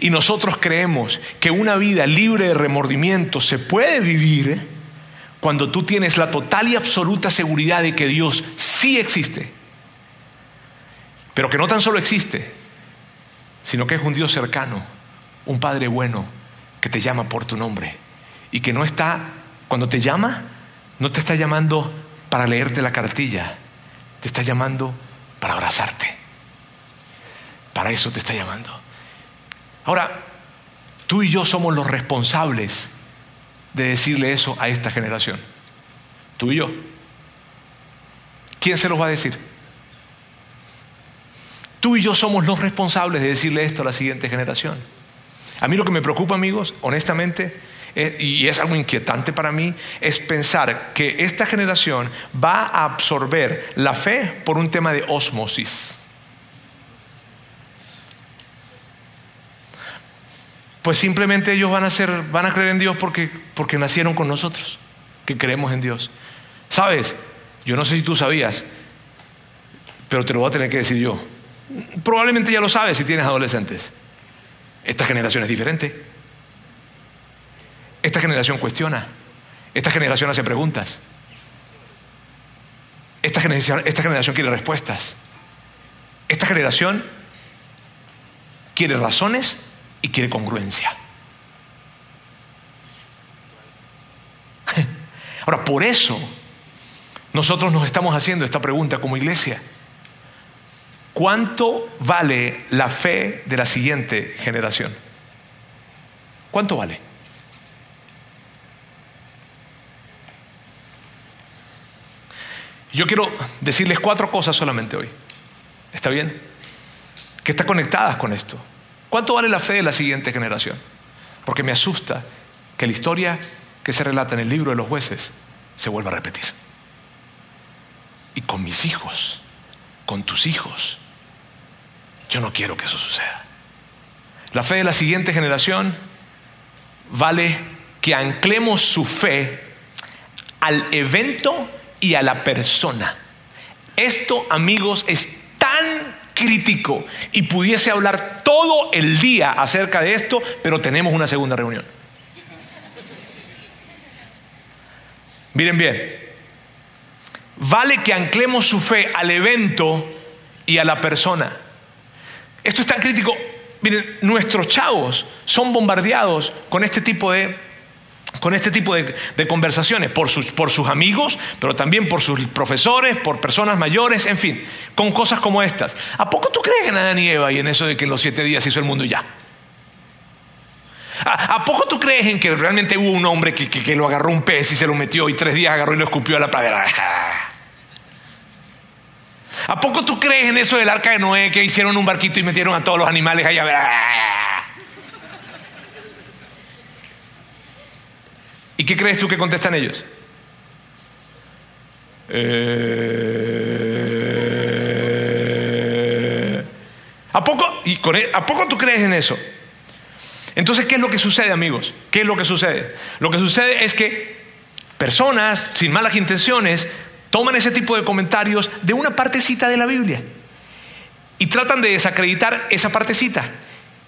Y 0.00 0.10
nosotros 0.10 0.56
creemos 0.58 1.20
que 1.38 1.52
una 1.52 1.76
vida 1.76 2.08
libre 2.08 2.48
de 2.48 2.54
remordimiento 2.54 3.40
se 3.40 3.60
puede 3.60 4.00
vivir 4.00 4.66
cuando 5.38 5.70
tú 5.70 5.84
tienes 5.84 6.18
la 6.18 6.32
total 6.32 6.66
y 6.66 6.74
absoluta 6.74 7.30
seguridad 7.30 7.82
de 7.82 7.94
que 7.94 8.08
Dios 8.08 8.42
sí 8.56 8.98
existe 8.98 9.60
pero 11.34 11.48
que 11.48 11.58
no 11.58 11.68
tan 11.68 11.80
solo 11.80 11.98
existe, 11.98 12.50
sino 13.62 13.86
que 13.86 13.94
es 13.94 14.02
un 14.02 14.12
Dios 14.12 14.32
cercano, 14.32 14.82
un 15.46 15.60
Padre 15.60 15.86
bueno 15.86 16.39
que 16.80 16.88
te 16.88 17.00
llama 17.00 17.28
por 17.28 17.44
tu 17.44 17.56
nombre 17.56 17.96
y 18.50 18.60
que 18.60 18.72
no 18.72 18.84
está, 18.84 19.20
cuando 19.68 19.88
te 19.88 20.00
llama, 20.00 20.42
no 20.98 21.12
te 21.12 21.20
está 21.20 21.34
llamando 21.34 21.92
para 22.28 22.46
leerte 22.46 22.82
la 22.82 22.92
cartilla, 22.92 23.56
te 24.20 24.28
está 24.28 24.42
llamando 24.42 24.94
para 25.38 25.54
abrazarte. 25.54 26.16
Para 27.72 27.90
eso 27.90 28.10
te 28.10 28.18
está 28.18 28.34
llamando. 28.34 28.70
Ahora, 29.84 30.10
tú 31.06 31.22
y 31.22 31.30
yo 31.30 31.44
somos 31.44 31.74
los 31.74 31.86
responsables 31.86 32.90
de 33.74 33.84
decirle 33.84 34.32
eso 34.32 34.56
a 34.60 34.68
esta 34.68 34.90
generación. 34.90 35.38
Tú 36.36 36.52
y 36.52 36.56
yo. 36.56 36.70
¿Quién 38.58 38.76
se 38.76 38.88
los 38.88 39.00
va 39.00 39.06
a 39.06 39.10
decir? 39.10 39.36
Tú 41.80 41.96
y 41.96 42.02
yo 42.02 42.14
somos 42.14 42.44
los 42.44 42.58
responsables 42.58 43.22
de 43.22 43.28
decirle 43.28 43.64
esto 43.64 43.82
a 43.82 43.86
la 43.86 43.92
siguiente 43.92 44.28
generación. 44.28 44.78
A 45.60 45.68
mí 45.68 45.76
lo 45.76 45.84
que 45.84 45.90
me 45.90 46.02
preocupa, 46.02 46.34
amigos, 46.34 46.74
honestamente, 46.80 47.54
y 47.94 48.46
es 48.46 48.58
algo 48.58 48.76
inquietante 48.76 49.32
para 49.32 49.52
mí, 49.52 49.74
es 50.00 50.18
pensar 50.20 50.92
que 50.94 51.16
esta 51.18 51.46
generación 51.46 52.08
va 52.42 52.66
a 52.66 52.84
absorber 52.84 53.72
la 53.76 53.94
fe 53.94 54.42
por 54.44 54.58
un 54.58 54.70
tema 54.70 54.92
de 54.92 55.04
osmosis. 55.08 55.98
Pues 60.82 60.98
simplemente 60.98 61.52
ellos 61.52 61.70
van 61.70 61.84
a, 61.84 61.90
ser, 61.90 62.22
van 62.30 62.46
a 62.46 62.54
creer 62.54 62.70
en 62.70 62.78
Dios 62.78 62.96
porque, 62.96 63.30
porque 63.54 63.76
nacieron 63.76 64.14
con 64.14 64.28
nosotros, 64.28 64.78
que 65.26 65.36
creemos 65.36 65.72
en 65.72 65.80
Dios. 65.80 66.10
¿Sabes? 66.70 67.14
Yo 67.66 67.76
no 67.76 67.84
sé 67.84 67.96
si 67.96 68.02
tú 68.02 68.16
sabías, 68.16 68.64
pero 70.08 70.24
te 70.24 70.32
lo 70.32 70.40
voy 70.40 70.48
a 70.48 70.52
tener 70.52 70.70
que 70.70 70.78
decir 70.78 70.96
yo. 70.96 71.22
Probablemente 72.02 72.50
ya 72.50 72.60
lo 72.60 72.68
sabes 72.68 72.96
si 72.96 73.04
tienes 73.04 73.26
adolescentes. 73.26 73.92
Esta 74.84 75.04
generación 75.04 75.42
es 75.42 75.48
diferente. 75.48 76.04
Esta 78.02 78.20
generación 78.20 78.58
cuestiona. 78.58 79.06
Esta 79.74 79.90
generación 79.90 80.30
hace 80.30 80.42
preguntas. 80.42 80.98
Esta 83.22 83.40
generación, 83.40 83.82
esta 83.84 84.02
generación 84.02 84.34
quiere 84.34 84.50
respuestas. 84.50 85.16
Esta 86.28 86.46
generación 86.46 87.04
quiere 88.74 88.96
razones 88.96 89.58
y 90.00 90.08
quiere 90.08 90.30
congruencia. 90.30 90.90
Ahora, 95.46 95.64
por 95.64 95.82
eso 95.84 96.18
nosotros 97.32 97.72
nos 97.72 97.84
estamos 97.84 98.14
haciendo 98.14 98.44
esta 98.44 98.60
pregunta 98.60 98.98
como 98.98 99.16
iglesia. 99.16 99.60
¿Cuánto 101.20 101.86
vale 101.98 102.64
la 102.70 102.88
fe 102.88 103.42
de 103.44 103.58
la 103.58 103.66
siguiente 103.66 104.36
generación? 104.38 104.90
¿Cuánto 106.50 106.78
vale? 106.78 106.98
Yo 112.94 113.06
quiero 113.06 113.30
decirles 113.60 114.00
cuatro 114.00 114.30
cosas 114.30 114.56
solamente 114.56 114.96
hoy. 114.96 115.10
¿Está 115.92 116.08
bien? 116.08 116.40
Que 117.44 117.52
están 117.52 117.66
conectadas 117.66 118.16
con 118.16 118.32
esto. 118.32 118.56
¿Cuánto 119.10 119.34
vale 119.34 119.50
la 119.50 119.60
fe 119.60 119.74
de 119.74 119.82
la 119.82 119.92
siguiente 119.92 120.32
generación? 120.32 120.78
Porque 121.44 121.62
me 121.62 121.72
asusta 121.72 122.24
que 122.78 122.86
la 122.86 122.92
historia 122.92 123.38
que 123.84 123.92
se 123.92 124.04
relata 124.04 124.32
en 124.32 124.40
el 124.40 124.48
libro 124.48 124.70
de 124.70 124.76
los 124.78 124.88
jueces 124.88 125.32
se 125.76 125.90
vuelva 125.90 126.12
a 126.12 126.14
repetir. 126.14 126.44
Y 128.34 128.40
con 128.40 128.64
mis 128.64 128.86
hijos, 128.86 129.42
con 130.06 130.22
tus 130.22 130.46
hijos, 130.46 130.96
yo 132.30 132.40
no 132.40 132.52
quiero 132.52 132.76
que 132.76 132.86
eso 132.86 132.96
suceda. 132.96 133.44
La 134.52 134.62
fe 134.62 134.76
de 134.76 134.84
la 134.84 134.92
siguiente 134.92 135.32
generación 135.32 135.94
vale 137.10 137.56
que 138.00 138.14
anclemos 138.14 138.82
su 138.82 139.04
fe 139.04 139.60
al 140.60 140.86
evento 140.92 141.68
y 142.00 142.14
a 142.14 142.22
la 142.22 142.44
persona. 142.44 143.16
Esto, 143.96 144.46
amigos, 144.50 145.04
es 145.06 145.40
tan 145.58 146.16
crítico 146.34 147.04
y 147.32 147.42
pudiese 147.42 147.90
hablar 147.90 148.42
todo 148.44 148.90
el 148.92 149.20
día 149.20 149.52
acerca 149.52 150.00
de 150.00 150.14
esto, 150.14 150.40
pero 150.62 150.80
tenemos 150.80 151.12
una 151.12 151.26
segunda 151.26 151.56
reunión. 151.56 151.84
Miren 155.52 155.76
bien, 155.76 156.16
vale 157.56 158.02
que 158.02 158.14
anclemos 158.14 158.66
su 158.66 158.80
fe 158.80 159.10
al 159.14 159.30
evento 159.30 160.08
y 160.64 160.78
a 160.78 160.84
la 160.84 161.00
persona. 161.00 161.52
Esto 162.64 162.82
es 162.82 162.86
tan 162.86 163.00
crítico. 163.00 163.36
Miren, 163.82 164.18
nuestros 164.22 164.68
chavos 164.68 165.24
son 165.44 165.72
bombardeados 165.72 166.52
con 166.68 166.84
este 166.84 167.00
tipo 167.00 167.32
de, 167.32 167.56
con 168.40 168.54
este 168.54 168.70
tipo 168.70 168.94
de, 168.94 169.48
conversaciones, 169.48 170.10
por 170.10 170.28
sus, 170.28 170.52
por 170.52 170.70
sus 170.70 170.88
amigos, 170.88 171.38
pero 171.58 171.74
también 171.74 172.08
por 172.08 172.20
sus 172.20 172.40
profesores, 172.48 173.16
por 173.16 173.40
personas 173.40 173.78
mayores, 173.78 174.26
en 174.26 174.38
fin, 174.38 174.64
con 174.94 175.12
cosas 175.12 175.40
como 175.40 175.62
estas. 175.62 175.96
¿A 176.18 176.28
poco 176.28 176.50
tú 176.50 176.60
crees 176.60 176.88
en 176.88 176.96
Adán 176.96 177.18
y 177.18 177.28
Eva 177.28 177.50
y 177.52 177.58
en 177.58 177.68
eso 177.68 177.86
de 177.86 177.96
que 177.96 178.04
en 178.04 178.10
los 178.10 178.20
siete 178.20 178.44
días 178.44 178.66
hizo 178.66 178.78
el 178.78 178.84
mundo 178.84 179.04
y 179.04 179.08
ya? 179.08 179.24
¿A, 181.24 181.64
poco 181.64 181.86
tú 181.86 182.00
crees 182.00 182.26
en 182.26 182.40
que 182.40 182.54
realmente 182.54 182.96
hubo 182.96 183.10
un 183.10 183.26
hombre 183.26 183.52
que, 183.52 183.68
que, 183.68 183.94
lo 183.94 184.06
agarró 184.06 184.30
un 184.30 184.42
pez 184.42 184.72
y 184.72 184.76
se 184.76 184.86
lo 184.86 184.94
metió 184.94 185.28
y 185.28 185.34
tres 185.34 185.54
días 185.54 185.74
agarró 185.74 185.92
y 185.92 185.98
lo 185.98 186.04
escupió 186.04 186.36
a 186.36 186.40
la 186.40 186.50
pradera? 186.50 186.84
¿A 189.70 189.80
poco 189.80 190.04
tú 190.04 190.18
crees 190.18 190.48
en 190.48 190.58
eso 190.58 190.76
del 190.78 190.88
arca 190.88 191.12
de 191.12 191.20
Noé 191.20 191.52
que 191.52 191.62
hicieron 191.62 191.96
un 191.96 192.04
barquito 192.04 192.40
y 192.40 192.42
metieron 192.42 192.74
a 192.74 192.82
todos 192.82 192.98
los 192.98 193.06
animales 193.06 193.46
allá? 193.46 193.64
¿Y 198.76 198.84
qué 198.84 198.96
crees 198.96 199.16
tú 199.20 199.28
que 199.28 199.38
contestan 199.38 199.76
ellos? 199.76 200.04
Eh, 202.30 202.50
¿A 207.32 207.44
poco? 207.44 207.82
¿Y 207.84 207.92
e, 207.92 208.30
¿A 208.32 208.44
poco 208.44 208.66
tú 208.66 208.76
crees 208.76 209.02
en 209.02 209.12
eso? 209.12 209.38
Entonces, 210.56 210.86
¿qué 210.86 210.96
es 210.96 211.00
lo 211.00 211.10
que 211.10 211.18
sucede, 211.18 211.52
amigos? 211.52 211.94
¿Qué 212.10 212.22
es 212.22 212.26
lo 212.26 212.36
que 212.36 212.44
sucede? 212.44 212.92
Lo 213.20 213.30
que 213.30 213.38
sucede 213.38 213.84
es 213.84 213.94
que 213.94 214.36
personas 214.98 215.70
sin 215.74 215.92
malas 215.92 216.16
intenciones 216.16 216.88
toman 217.30 217.56
ese 217.56 217.70
tipo 217.70 217.96
de 217.96 218.04
comentarios 218.04 218.70
de 218.82 218.92
una 218.92 219.10
partecita 219.10 219.68
de 219.68 219.76
la 219.76 219.86
Biblia 219.86 220.20
y 221.38 221.46
tratan 221.46 221.80
de 221.80 221.90
desacreditar 221.90 222.66
esa 222.70 222.90
partecita. 222.90 223.44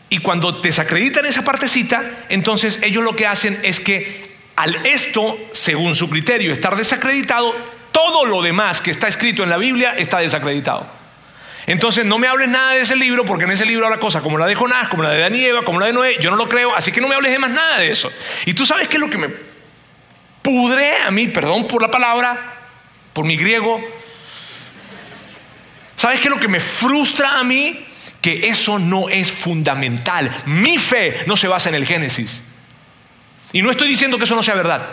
Y 0.08 0.18
cuando 0.18 0.52
desacreditan 0.52 1.24
esa 1.24 1.42
partecita, 1.42 2.02
entonces 2.28 2.78
ellos 2.82 3.02
lo 3.02 3.16
que 3.16 3.26
hacen 3.26 3.58
es 3.62 3.80
que 3.80 4.30
al 4.56 4.84
esto, 4.84 5.38
según 5.52 5.94
su 5.94 6.10
criterio, 6.10 6.52
estar 6.52 6.76
desacreditado, 6.76 7.54
todo 7.92 8.26
lo 8.26 8.42
demás 8.42 8.82
que 8.82 8.90
está 8.90 9.08
escrito 9.08 9.42
en 9.42 9.48
la 9.48 9.56
Biblia 9.56 9.94
está 9.96 10.18
desacreditado. 10.18 10.86
Entonces 11.66 12.04
no 12.04 12.18
me 12.18 12.26
hables 12.26 12.48
nada 12.48 12.72
de 12.72 12.80
ese 12.80 12.96
libro 12.96 13.24
porque 13.24 13.44
en 13.44 13.52
ese 13.52 13.64
libro 13.64 13.86
habla 13.86 14.00
cosas 14.00 14.22
como 14.22 14.36
la 14.36 14.46
de 14.46 14.54
Jonás, 14.54 14.88
como 14.88 15.02
la 15.02 15.10
de 15.10 15.20
Danieva, 15.20 15.64
como 15.64 15.78
la 15.78 15.86
de 15.86 15.92
Noé, 15.92 16.16
yo 16.20 16.30
no 16.30 16.36
lo 16.36 16.48
creo, 16.48 16.74
así 16.74 16.90
que 16.90 17.00
no 17.00 17.08
me 17.08 17.14
hables 17.14 17.32
de 17.32 17.38
más 17.38 17.50
nada 17.50 17.78
de 17.78 17.90
eso. 17.90 18.10
Y 18.44 18.54
tú 18.54 18.66
sabes 18.66 18.88
qué 18.88 18.96
es 18.96 19.00
lo 19.00 19.08
que 19.08 19.18
me 19.18 19.30
pudre 20.42 20.96
a 21.06 21.10
mí, 21.10 21.28
perdón 21.28 21.68
por 21.68 21.80
la 21.80 21.90
palabra, 21.90 22.51
por 23.12 23.24
mi 23.24 23.36
griego, 23.36 23.80
¿sabes 25.96 26.20
qué 26.20 26.28
es 26.28 26.34
lo 26.34 26.40
que 26.40 26.48
me 26.48 26.60
frustra 26.60 27.38
a 27.38 27.44
mí? 27.44 27.86
Que 28.20 28.48
eso 28.48 28.78
no 28.78 29.08
es 29.08 29.30
fundamental. 29.30 30.34
Mi 30.46 30.78
fe 30.78 31.24
no 31.26 31.36
se 31.36 31.48
basa 31.48 31.68
en 31.68 31.74
el 31.74 31.86
Génesis. 31.86 32.42
Y 33.52 33.62
no 33.62 33.70
estoy 33.70 33.88
diciendo 33.88 34.16
que 34.16 34.24
eso 34.24 34.34
no 34.34 34.42
sea 34.42 34.54
verdad. 34.54 34.86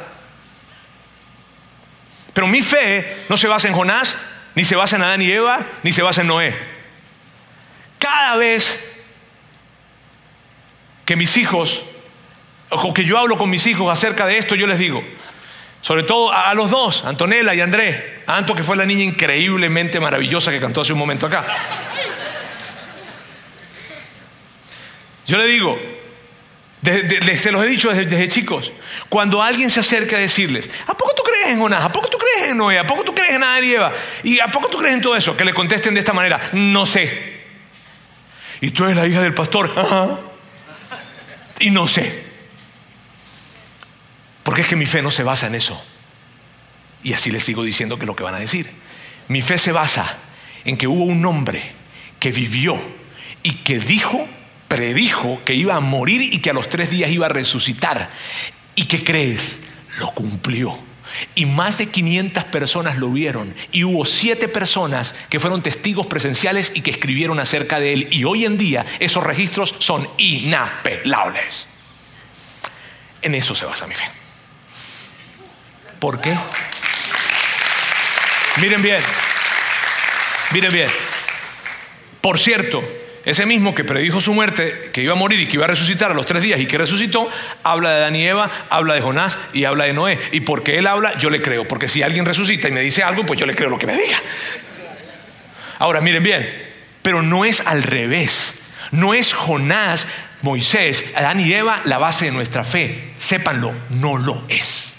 Pero 2.34 2.48
mi 2.48 2.62
fe 2.62 3.24
no 3.30 3.38
se 3.38 3.48
basa 3.48 3.68
en 3.68 3.74
Jonás, 3.74 4.16
ni 4.56 4.66
se 4.66 4.76
basa 4.76 4.96
en 4.96 5.04
Adán 5.04 5.22
y 5.22 5.32
Eva, 5.32 5.66
ni 5.84 5.94
se 5.94 6.02
basa 6.02 6.22
en 6.22 6.28
Noé. 6.28 6.56
Cada 7.98 8.36
vez 8.38 9.02
que 11.06 11.16
mis 11.16 11.38
hijos, 11.38 11.82
o 12.70 12.94
que 12.94 13.04
yo 13.04 13.18
hablo 13.18 13.38
con 13.38 13.50
mis 13.50 13.66
hijos 13.68 13.92
acerca 13.92 14.26
de 14.26 14.38
esto, 14.38 14.56
yo 14.56 14.68
les 14.68 14.80
digo, 14.80 15.04
sobre 15.82 16.04
todo 16.04 16.32
a, 16.32 16.54
los 16.54 16.70
dos, 16.70 17.06
Antonella 17.06 17.54
y 17.54 17.62
Andrés, 17.62 18.04
Anto 18.28 18.54
que 18.54 18.64
fue 18.64 18.76
la 18.76 18.86
niña 18.86 19.04
increíblemente 19.04 20.00
maravillosa 20.00 20.52
que 20.52 20.60
cantó 20.60 20.82
hace 20.82 20.94
un 20.94 21.00
momento 21.00 21.26
acá. 21.26 21.44
Yo 25.26 25.38
le 25.38 25.46
digo, 25.46 25.80
se 26.84 27.52
los 27.52 27.64
he 27.64 27.68
dicho 27.68 27.90
desde, 27.90 28.28
chicos. 28.30 28.72
Cuando 29.10 29.42
alguien 29.42 29.70
se 29.70 29.80
acerca 29.80 30.18
a 30.18 30.20
decirles, 30.20 30.70
¿a 30.88 30.96
poco 30.96 31.14
tú 31.16 31.24
crees 31.24 31.50
en 31.50 31.60
Jonás? 31.60 31.84
¿A 31.84 31.92
poco 31.92 32.10
tú 32.10 32.18
crees 32.18 32.52
en 32.52 32.58
Noé? 32.58 32.78
¿A 32.78 32.86
poco 32.86 33.04
tú 33.04 33.14
crees 33.14 33.32
en 33.32 33.44
Adán 33.44 33.64
y 33.64 33.72
Eva? 33.72 33.94
¿Y 34.24 34.40
a 34.40 34.48
poco 34.48 34.70
tú 34.70 34.78
crees 34.78 34.96
en 34.96 35.02
todo 35.02 35.16
eso? 35.16 35.36
Que 35.36 35.46
le 35.46 35.54
contesten 35.54 35.94
de 35.94 36.00
esta 36.00 36.14
manera, 36.14 36.50
no 36.54 36.86
sé. 36.86 37.40
Y 38.62 38.72
tú 38.72 38.84
eres 38.84 38.98
la 38.98 39.08
hija 39.08 39.22
del 39.22 39.34
pastor. 39.34 39.72
Y 41.62 41.72
no 41.72 41.90
sé. 41.90 42.29
Porque 44.44 44.62
es 44.62 44.68
que 44.68 44.76
mi 44.76 44.86
fe 44.86 45.02
no 45.02 45.12
se 45.12 45.24
basa 45.24 45.48
en 45.48 45.56
eso. 45.56 45.82
Y 47.04 47.14
así 47.14 47.32
les 47.32 47.44
sigo 47.44 47.64
diciendo 47.64 47.98
que 47.98 48.04
es 48.04 48.08
lo 48.08 48.16
que 48.16 48.24
van 48.24 48.36
a 48.36 48.40
decir. 48.40 48.70
Mi 49.28 49.42
fe 49.42 49.58
se 49.58 49.72
basa 49.72 50.18
en 50.66 50.78
que 50.78 50.88
hubo 50.88 51.04
un 51.04 51.26
hombre 51.26 51.62
que 52.20 52.32
vivió 52.32 52.80
y 53.44 53.54
que 53.56 53.80
dijo 53.80 54.28
predijo 54.68 55.42
que 55.46 55.56
iba 55.56 55.76
a 55.76 55.80
morir 55.80 56.22
y 56.22 56.40
que 56.40 56.52
a 56.52 56.54
los 56.54 56.70
tres 56.70 56.90
días 56.90 57.12
iba 57.12 57.26
a 57.26 57.30
resucitar. 57.30 58.10
¿Y 58.76 58.86
qué 58.86 59.04
crees? 59.04 59.62
Lo 59.98 60.12
cumplió. 60.12 60.78
Y 61.36 61.46
más 61.46 61.80
de 61.80 61.88
500 61.88 62.46
personas 62.46 62.98
lo 62.98 63.10
vieron. 63.10 63.54
Y 63.72 63.84
hubo 63.84 64.06
siete 64.06 64.48
personas 64.48 65.16
que 65.30 65.40
fueron 65.40 65.62
testigos 65.62 66.08
presenciales 66.08 66.72
y 66.76 66.82
que 66.82 66.92
escribieron 66.92 67.40
acerca 67.40 67.80
de 67.80 67.94
él. 67.94 68.08
Y 68.12 68.24
hoy 68.24 68.46
en 68.46 68.58
día 68.58 68.86
esos 69.00 69.24
registros 69.24 69.76
son 69.80 70.08
inapelables. 70.18 71.68
En 73.22 73.36
eso 73.36 73.56
se 73.56 73.66
basa 73.66 73.88
mi 73.88 73.96
fe. 73.96 74.06
¿Por 76.00 76.22
qué? 76.22 76.36
Miren 78.58 78.82
bien. 78.82 79.02
Miren 80.52 80.72
bien. 80.72 80.90
Por 82.22 82.40
cierto, 82.40 82.84
ese 83.26 83.46
mismo 83.46 83.76
que 83.76 83.84
predijo 83.84 84.22
su 84.22 84.34
muerte, 84.34 84.92
que 84.94 85.02
iba 85.02 85.14
a 85.14 85.16
morir 85.16 85.40
y 85.40 85.48
que 85.48 85.58
iba 85.58 85.66
a 85.66 85.68
resucitar 85.68 86.12
a 86.12 86.14
los 86.14 86.26
tres 86.26 86.42
días 86.42 86.60
y 86.60 86.66
que 86.66 86.78
resucitó, 86.78 87.30
habla 87.64 87.92
de 87.92 88.00
Daniel, 88.00 88.30
Eva, 88.30 88.52
habla 88.70 88.96
de 88.96 89.02
Jonás 89.02 89.38
y 89.54 89.66
habla 89.66 89.86
de 89.86 89.94
Noé. 89.94 90.20
Y 90.32 90.42
porque 90.42 90.78
él 90.78 90.88
habla, 90.88 91.18
yo 91.18 91.30
le 91.30 91.42
creo. 91.42 91.68
Porque 91.68 91.88
si 91.88 92.02
alguien 92.02 92.26
resucita 92.26 92.68
y 92.68 92.72
me 92.72 92.82
dice 92.82 93.04
algo, 93.04 93.26
pues 93.26 93.40
yo 93.40 93.46
le 93.46 93.56
creo 93.56 93.70
lo 93.70 93.80
que 93.80 93.88
me 93.88 93.98
diga. 93.98 94.18
Ahora, 95.80 96.02
miren 96.02 96.24
bien, 96.24 96.70
pero 97.02 97.22
no 97.22 97.46
es 97.46 97.66
al 97.66 97.84
revés. 97.84 98.64
No 98.92 99.14
es 99.14 99.34
Jonás, 99.34 100.08
Moisés, 100.42 101.06
Adán 101.16 101.40
y 101.40 101.54
Eva 101.54 101.82
la 101.86 101.98
base 101.98 102.26
de 102.26 102.32
nuestra 102.32 102.64
fe. 102.64 103.14
Sépanlo, 103.18 103.74
no 103.90 104.18
lo 104.18 104.44
es. 104.50 104.99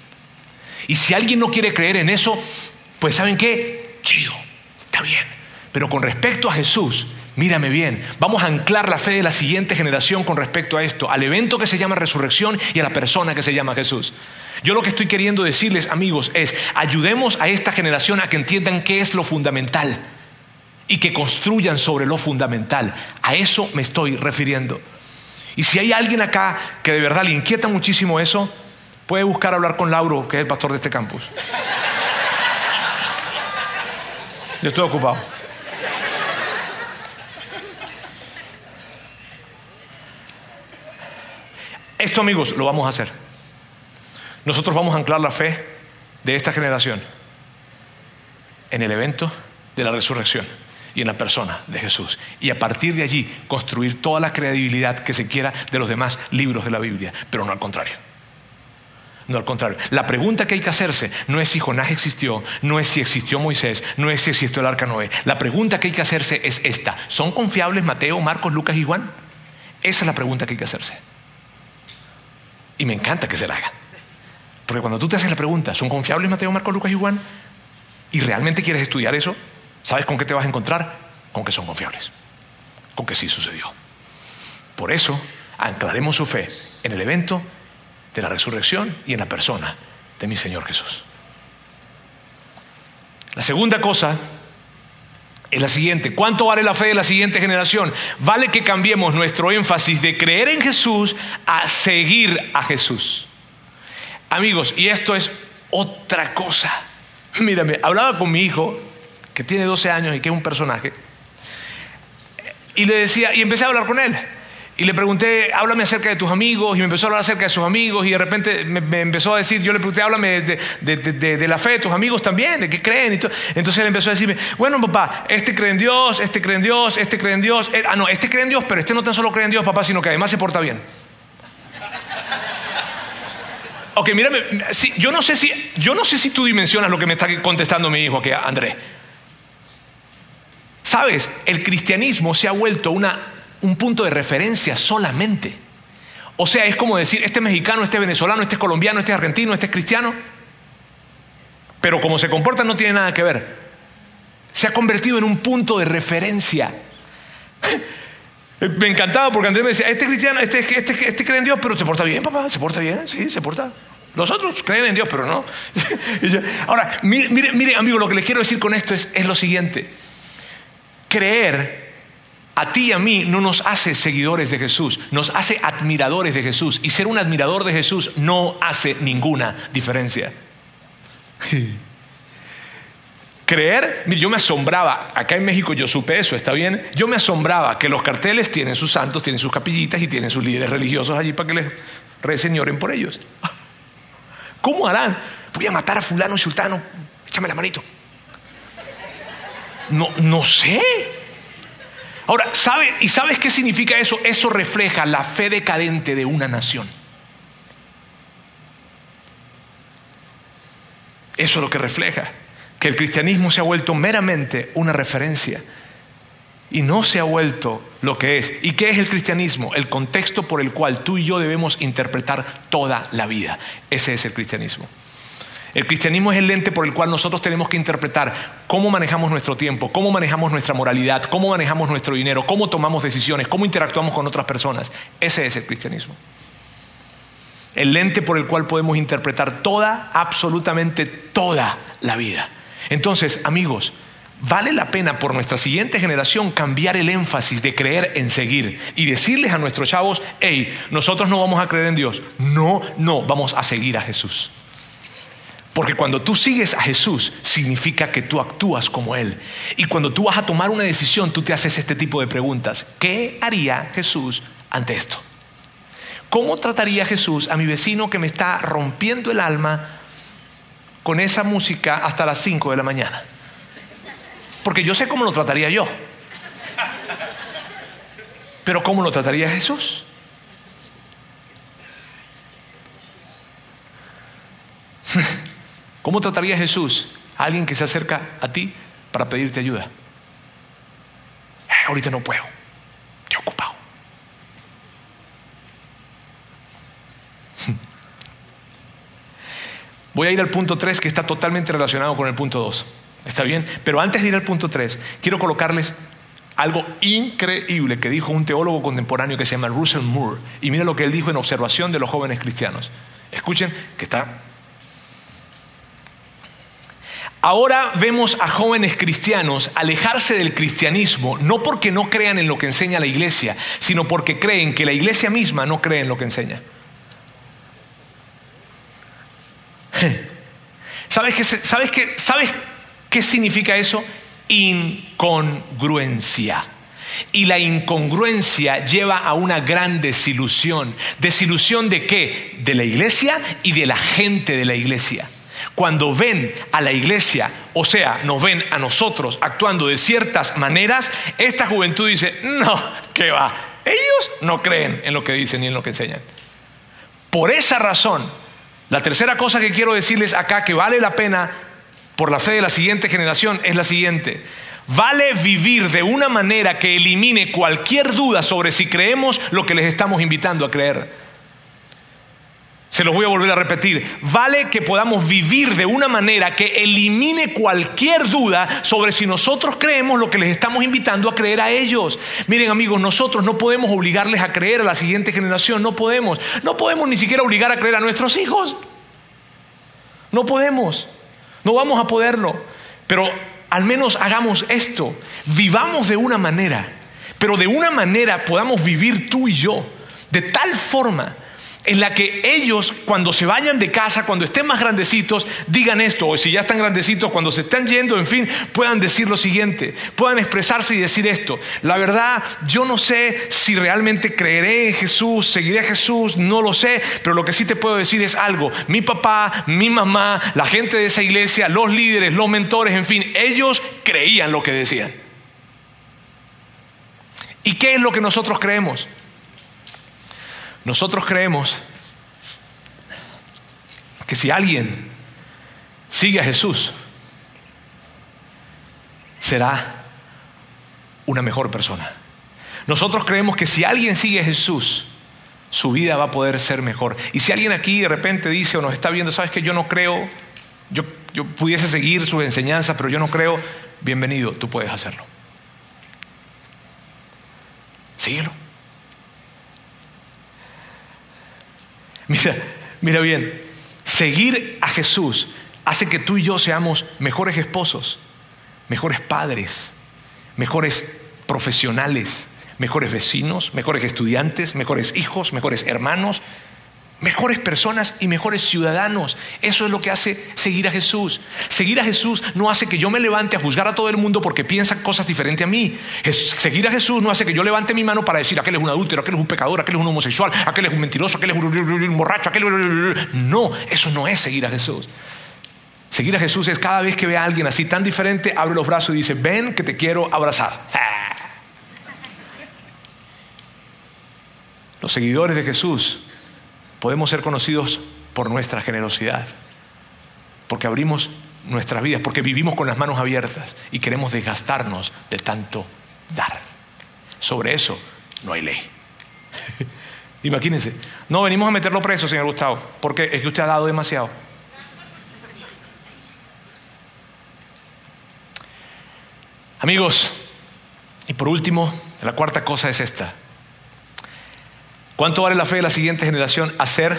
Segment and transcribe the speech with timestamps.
[0.86, 2.40] Y si alguien no quiere creer en eso,
[2.98, 3.98] pues ¿saben qué?
[4.02, 4.32] Chido,
[4.86, 5.24] está bien.
[5.72, 9.74] Pero con respecto a Jesús, Mírame bien, vamos a anclar la fe de la siguiente
[9.74, 13.34] generación con respecto a esto, al evento que se llama resurrección y a la persona
[13.34, 14.12] que se llama Jesús.
[14.62, 18.82] Yo lo que estoy queriendo decirles, amigos, es ayudemos a esta generación a que entiendan
[18.82, 19.98] qué es lo fundamental
[20.86, 22.94] y que construyan sobre lo fundamental.
[23.22, 24.80] A eso me estoy refiriendo.
[25.56, 28.52] Y si hay alguien acá que de verdad le inquieta muchísimo eso,
[29.10, 31.28] puede buscar hablar con Lauro, que es el pastor de este campus.
[34.62, 35.16] Yo estoy ocupado.
[41.98, 43.10] Esto amigos lo vamos a hacer.
[44.44, 45.66] Nosotros vamos a anclar la fe
[46.22, 47.02] de esta generación
[48.70, 49.32] en el evento
[49.74, 50.46] de la resurrección
[50.94, 52.16] y en la persona de Jesús.
[52.38, 56.16] Y a partir de allí construir toda la credibilidad que se quiera de los demás
[56.30, 58.09] libros de la Biblia, pero no al contrario.
[59.28, 59.78] No al contrario.
[59.90, 63.38] La pregunta que hay que hacerse no es si Jonás existió, no es si existió
[63.38, 65.10] Moisés, no es si existió el arca Noé.
[65.24, 66.96] La pregunta que hay que hacerse es esta.
[67.08, 69.10] ¿Son confiables Mateo, Marcos, Lucas y Juan?
[69.82, 70.94] Esa es la pregunta que hay que hacerse.
[72.78, 73.70] Y me encanta que se la hagan.
[74.66, 77.20] Porque cuando tú te haces la pregunta, ¿son confiables Mateo, Marcos, Lucas y Juan?
[78.12, 79.36] Y realmente quieres estudiar eso,
[79.82, 80.96] ¿sabes con qué te vas a encontrar?
[81.32, 82.10] Con que son confiables.
[82.94, 83.72] Con que sí sucedió.
[84.76, 85.20] Por eso,
[85.58, 86.48] anclaremos su fe
[86.82, 87.42] en el evento
[88.14, 89.76] de la resurrección y en la persona
[90.18, 91.02] de mi Señor Jesús.
[93.34, 94.16] La segunda cosa
[95.50, 96.14] es la siguiente.
[96.14, 97.92] ¿Cuánto vale la fe de la siguiente generación?
[98.18, 103.28] Vale que cambiemos nuestro énfasis de creer en Jesús a seguir a Jesús.
[104.30, 105.30] Amigos, y esto es
[105.70, 106.72] otra cosa.
[107.40, 108.78] Mírame, hablaba con mi hijo,
[109.34, 110.92] que tiene 12 años y que es un personaje,
[112.74, 114.16] y le decía, y empecé a hablar con él.
[114.80, 117.50] Y le pregunté, háblame acerca de tus amigos, y me empezó a hablar acerca de
[117.50, 121.58] sus amigos, y de repente me, empezó a decir, yo le pregunté, háblame de, la
[121.58, 123.12] fe de tus amigos también, de qué creen.
[123.12, 126.62] Y Entonces él empezó a decirme, bueno, papá, este cree en Dios, este cree en
[126.62, 127.70] Dios, este cree en Dios.
[127.74, 129.62] Eh, ah, no, este cree en Dios, pero este no tan solo cree en Dios,
[129.66, 130.80] papá, sino que además se porta bien.
[133.96, 134.38] Ok, mírame,
[134.96, 137.90] yo, no sé si, yo no sé si tú dimensionas lo que me está contestando
[137.90, 138.76] mi hijo aquí, Andrés.
[140.82, 143.29] Sabes, el cristianismo se ha vuelto una
[143.62, 145.54] un punto de referencia solamente.
[146.36, 150.14] O sea, es como decir, este mexicano, este venezolano, este colombiano, este argentino, este cristiano.
[151.80, 153.56] Pero como se comporta no tiene nada que ver.
[154.52, 156.70] Se ha convertido en un punto de referencia.
[158.78, 161.78] Me encantaba porque Andrés me decía, este cristiano, este, este, este cree en Dios, pero
[161.78, 163.72] se porta bien, papá, se porta bien, sí, se porta.
[164.14, 165.46] Los otros creen en Dios, pero no.
[166.66, 169.34] Ahora, mire, mire, mire, amigo, lo que les quiero decir con esto es, es lo
[169.34, 169.88] siguiente.
[171.08, 171.89] Creer
[172.60, 176.42] a ti y a mí no nos hace seguidores de Jesús, nos hace admiradores de
[176.42, 176.80] Jesús.
[176.82, 180.30] Y ser un admirador de Jesús no hace ninguna diferencia.
[183.46, 186.86] Creer, yo me asombraba, acá en México yo supe eso, ¿está bien?
[186.94, 190.44] Yo me asombraba que los carteles tienen sus santos, tienen sus capillitas y tienen sus
[190.44, 191.72] líderes religiosos allí para que les
[192.22, 193.18] recen y oren por ellos.
[194.60, 195.16] ¿Cómo harán?
[195.54, 196.78] Voy a matar a fulano y sultano,
[197.26, 197.82] échame la manito.
[199.88, 201.19] No, no sé.
[202.30, 204.16] Ahora, ¿sabe, ¿y sabes qué significa eso?
[204.22, 206.88] Eso refleja la fe decadente de una nación.
[211.36, 212.30] Eso es lo que refleja,
[212.78, 215.60] que el cristianismo se ha vuelto meramente una referencia
[216.70, 218.52] y no se ha vuelto lo que es.
[218.62, 219.74] ¿Y qué es el cristianismo?
[219.74, 223.58] El contexto por el cual tú y yo debemos interpretar toda la vida.
[223.90, 224.88] Ese es el cristianismo.
[225.74, 229.56] El cristianismo es el lente por el cual nosotros tenemos que interpretar cómo manejamos nuestro
[229.56, 234.26] tiempo, cómo manejamos nuestra moralidad, cómo manejamos nuestro dinero, cómo tomamos decisiones, cómo interactuamos con
[234.26, 234.90] otras personas.
[235.20, 236.14] Ese es el cristianismo.
[237.76, 242.48] El lente por el cual podemos interpretar toda, absolutamente toda la vida.
[242.88, 243.92] Entonces, amigos,
[244.40, 249.06] vale la pena por nuestra siguiente generación cambiar el énfasis de creer en seguir y
[249.06, 252.22] decirles a nuestros chavos, hey, nosotros no vamos a creer en Dios.
[252.38, 254.50] No, no, vamos a seguir a Jesús.
[255.72, 259.40] Porque cuando tú sigues a Jesús, significa que tú actúas como Él.
[259.76, 262.86] Y cuando tú vas a tomar una decisión, tú te haces este tipo de preguntas.
[262.98, 265.18] ¿Qué haría Jesús ante esto?
[266.28, 270.00] ¿Cómo trataría Jesús a mi vecino que me está rompiendo el alma
[271.02, 273.22] con esa música hasta las 5 de la mañana?
[274.64, 275.86] Porque yo sé cómo lo trataría yo.
[278.64, 280.04] Pero ¿cómo lo trataría Jesús?
[286.02, 288.72] ¿Cómo trataría Jesús a alguien que se acerca a ti
[289.12, 289.88] para pedirte ayuda?
[291.90, 292.42] ahorita no puedo,
[293.24, 293.72] estoy ocupado.
[300.14, 302.84] Voy a ir al punto 3 que está totalmente relacionado con el punto 2.
[303.26, 303.66] ¿Está bien?
[303.84, 305.94] Pero antes de ir al punto 3, quiero colocarles
[306.56, 310.40] algo increíble que dijo un teólogo contemporáneo que se llama Russell Moore.
[310.60, 312.90] Y mira lo que él dijo en observación de los jóvenes cristianos.
[313.32, 314.42] Escuchen que está
[317.42, 322.66] Ahora vemos a jóvenes cristianos alejarse del cristianismo, no porque no crean en lo que
[322.66, 326.24] enseña la iglesia, sino porque creen que la iglesia misma no cree en lo que
[326.24, 326.60] enseña.
[331.08, 332.50] ¿Sabes qué, sabes qué, ¿Sabes
[333.08, 334.04] qué significa eso?
[334.48, 336.62] Incongruencia.
[337.32, 340.94] Y la incongruencia lleva a una gran desilusión.
[341.18, 342.54] ¿Desilusión de qué?
[342.58, 345.26] De la iglesia y de la gente de la iglesia
[345.74, 351.10] cuando ven a la iglesia, o sea, nos ven a nosotros actuando de ciertas maneras,
[351.38, 352.82] esta juventud dice, no,
[353.14, 353.54] ¿qué va?
[353.84, 356.20] Ellos no creen en lo que dicen ni en lo que enseñan.
[357.30, 358.22] Por esa razón,
[358.90, 361.50] la tercera cosa que quiero decirles acá que vale la pena
[362.16, 364.42] por la fe de la siguiente generación es la siguiente.
[364.88, 369.86] Vale vivir de una manera que elimine cualquier duda sobre si creemos lo que les
[369.86, 371.19] estamos invitando a creer.
[372.90, 374.18] Se los voy a volver a repetir.
[374.20, 380.18] Vale que podamos vivir de una manera que elimine cualquier duda sobre si nosotros creemos
[380.18, 382.18] lo que les estamos invitando a creer a ellos.
[382.48, 385.84] Miren amigos, nosotros no podemos obligarles a creer a la siguiente generación.
[385.84, 386.40] No podemos.
[386.64, 388.76] No podemos ni siquiera obligar a creer a nuestros hijos.
[390.32, 391.06] No podemos.
[391.62, 392.60] No vamos a poderlo.
[393.06, 393.30] Pero
[393.70, 395.14] al menos hagamos esto.
[395.46, 396.88] Vivamos de una manera.
[397.38, 399.86] Pero de una manera podamos vivir tú y yo.
[400.32, 401.36] De tal forma
[401.84, 406.28] en la que ellos cuando se vayan de casa, cuando estén más grandecitos, digan esto,
[406.28, 409.94] o si ya están grandecitos, cuando se están yendo, en fin, puedan decir lo siguiente,
[410.14, 411.58] puedan expresarse y decir esto.
[411.82, 416.74] La verdad, yo no sé si realmente creeré en Jesús, seguiré a Jesús, no lo
[416.74, 418.70] sé, pero lo que sí te puedo decir es algo.
[418.88, 423.24] Mi papá, mi mamá, la gente de esa iglesia, los líderes, los mentores, en fin,
[423.34, 425.12] ellos creían lo que decían.
[427.64, 429.08] ¿Y qué es lo que nosotros creemos?
[430.84, 431.76] Nosotros creemos
[434.26, 435.08] que si alguien
[436.08, 436.92] sigue a Jesús,
[439.40, 440.04] será
[441.26, 442.10] una mejor persona.
[442.86, 445.06] Nosotros creemos que si alguien sigue a Jesús,
[445.70, 447.16] su vida va a poder ser mejor.
[447.32, 449.88] Y si alguien aquí de repente dice o nos está viendo, sabes que yo no
[449.88, 450.28] creo,
[450.90, 453.60] yo, yo pudiese seguir sus enseñanzas, pero yo no creo,
[454.00, 455.24] bienvenido, tú puedes hacerlo.
[458.16, 458.50] Síguelo.
[462.30, 462.56] Mira,
[463.00, 463.52] mira bien,
[464.04, 465.48] Seguir a Jesús
[465.84, 468.18] hace que tú y yo seamos mejores esposos,
[468.88, 469.92] mejores padres,
[470.56, 471.16] mejores
[471.46, 476.42] profesionales, mejores vecinos, mejores estudiantes, mejores hijos, mejores hermanos,
[477.20, 479.36] mejores personas y mejores ciudadanos.
[479.62, 481.40] Eso es lo que hace seguir a Jesús.
[481.68, 484.40] Seguir a Jesús no hace que yo me levante a juzgar a todo el mundo
[484.40, 485.98] porque piensa cosas diferentes a mí.
[486.32, 488.88] Seguir a Jesús no hace que yo levante mi mano para decir aquel es un
[488.88, 491.56] adúltero, aquel es un pecador, aquel es un homosexual, aquel es un mentiroso, aquel es
[491.56, 492.64] un borracho, aquel
[493.32, 495.08] No, eso no es seguir a Jesús.
[496.08, 498.86] Seguir a Jesús es cada vez que ve a alguien así tan diferente, abre los
[498.86, 500.72] brazos y dice, ven que te quiero abrazar.
[505.00, 506.24] Los seguidores de Jesús
[507.00, 508.00] podemos ser conocidos
[508.34, 509.46] por nuestra generosidad,
[510.68, 511.30] porque abrimos
[511.68, 515.84] nuestras vidas, porque vivimos con las manos abiertas y queremos desgastarnos de tanto
[516.34, 516.60] dar.
[517.40, 517.98] Sobre eso
[518.44, 518.80] no hay ley.
[520.42, 520.94] Imagínense,
[521.28, 524.30] no venimos a meterlo preso, señor Gustavo, porque es que usted ha dado demasiado.
[529.80, 530.30] Amigos,
[531.26, 531.92] y por último,
[532.22, 533.32] la cuarta cosa es esta.
[535.20, 536.74] ¿Cuánto vale la fe de la siguiente generación?
[536.78, 537.14] Hacer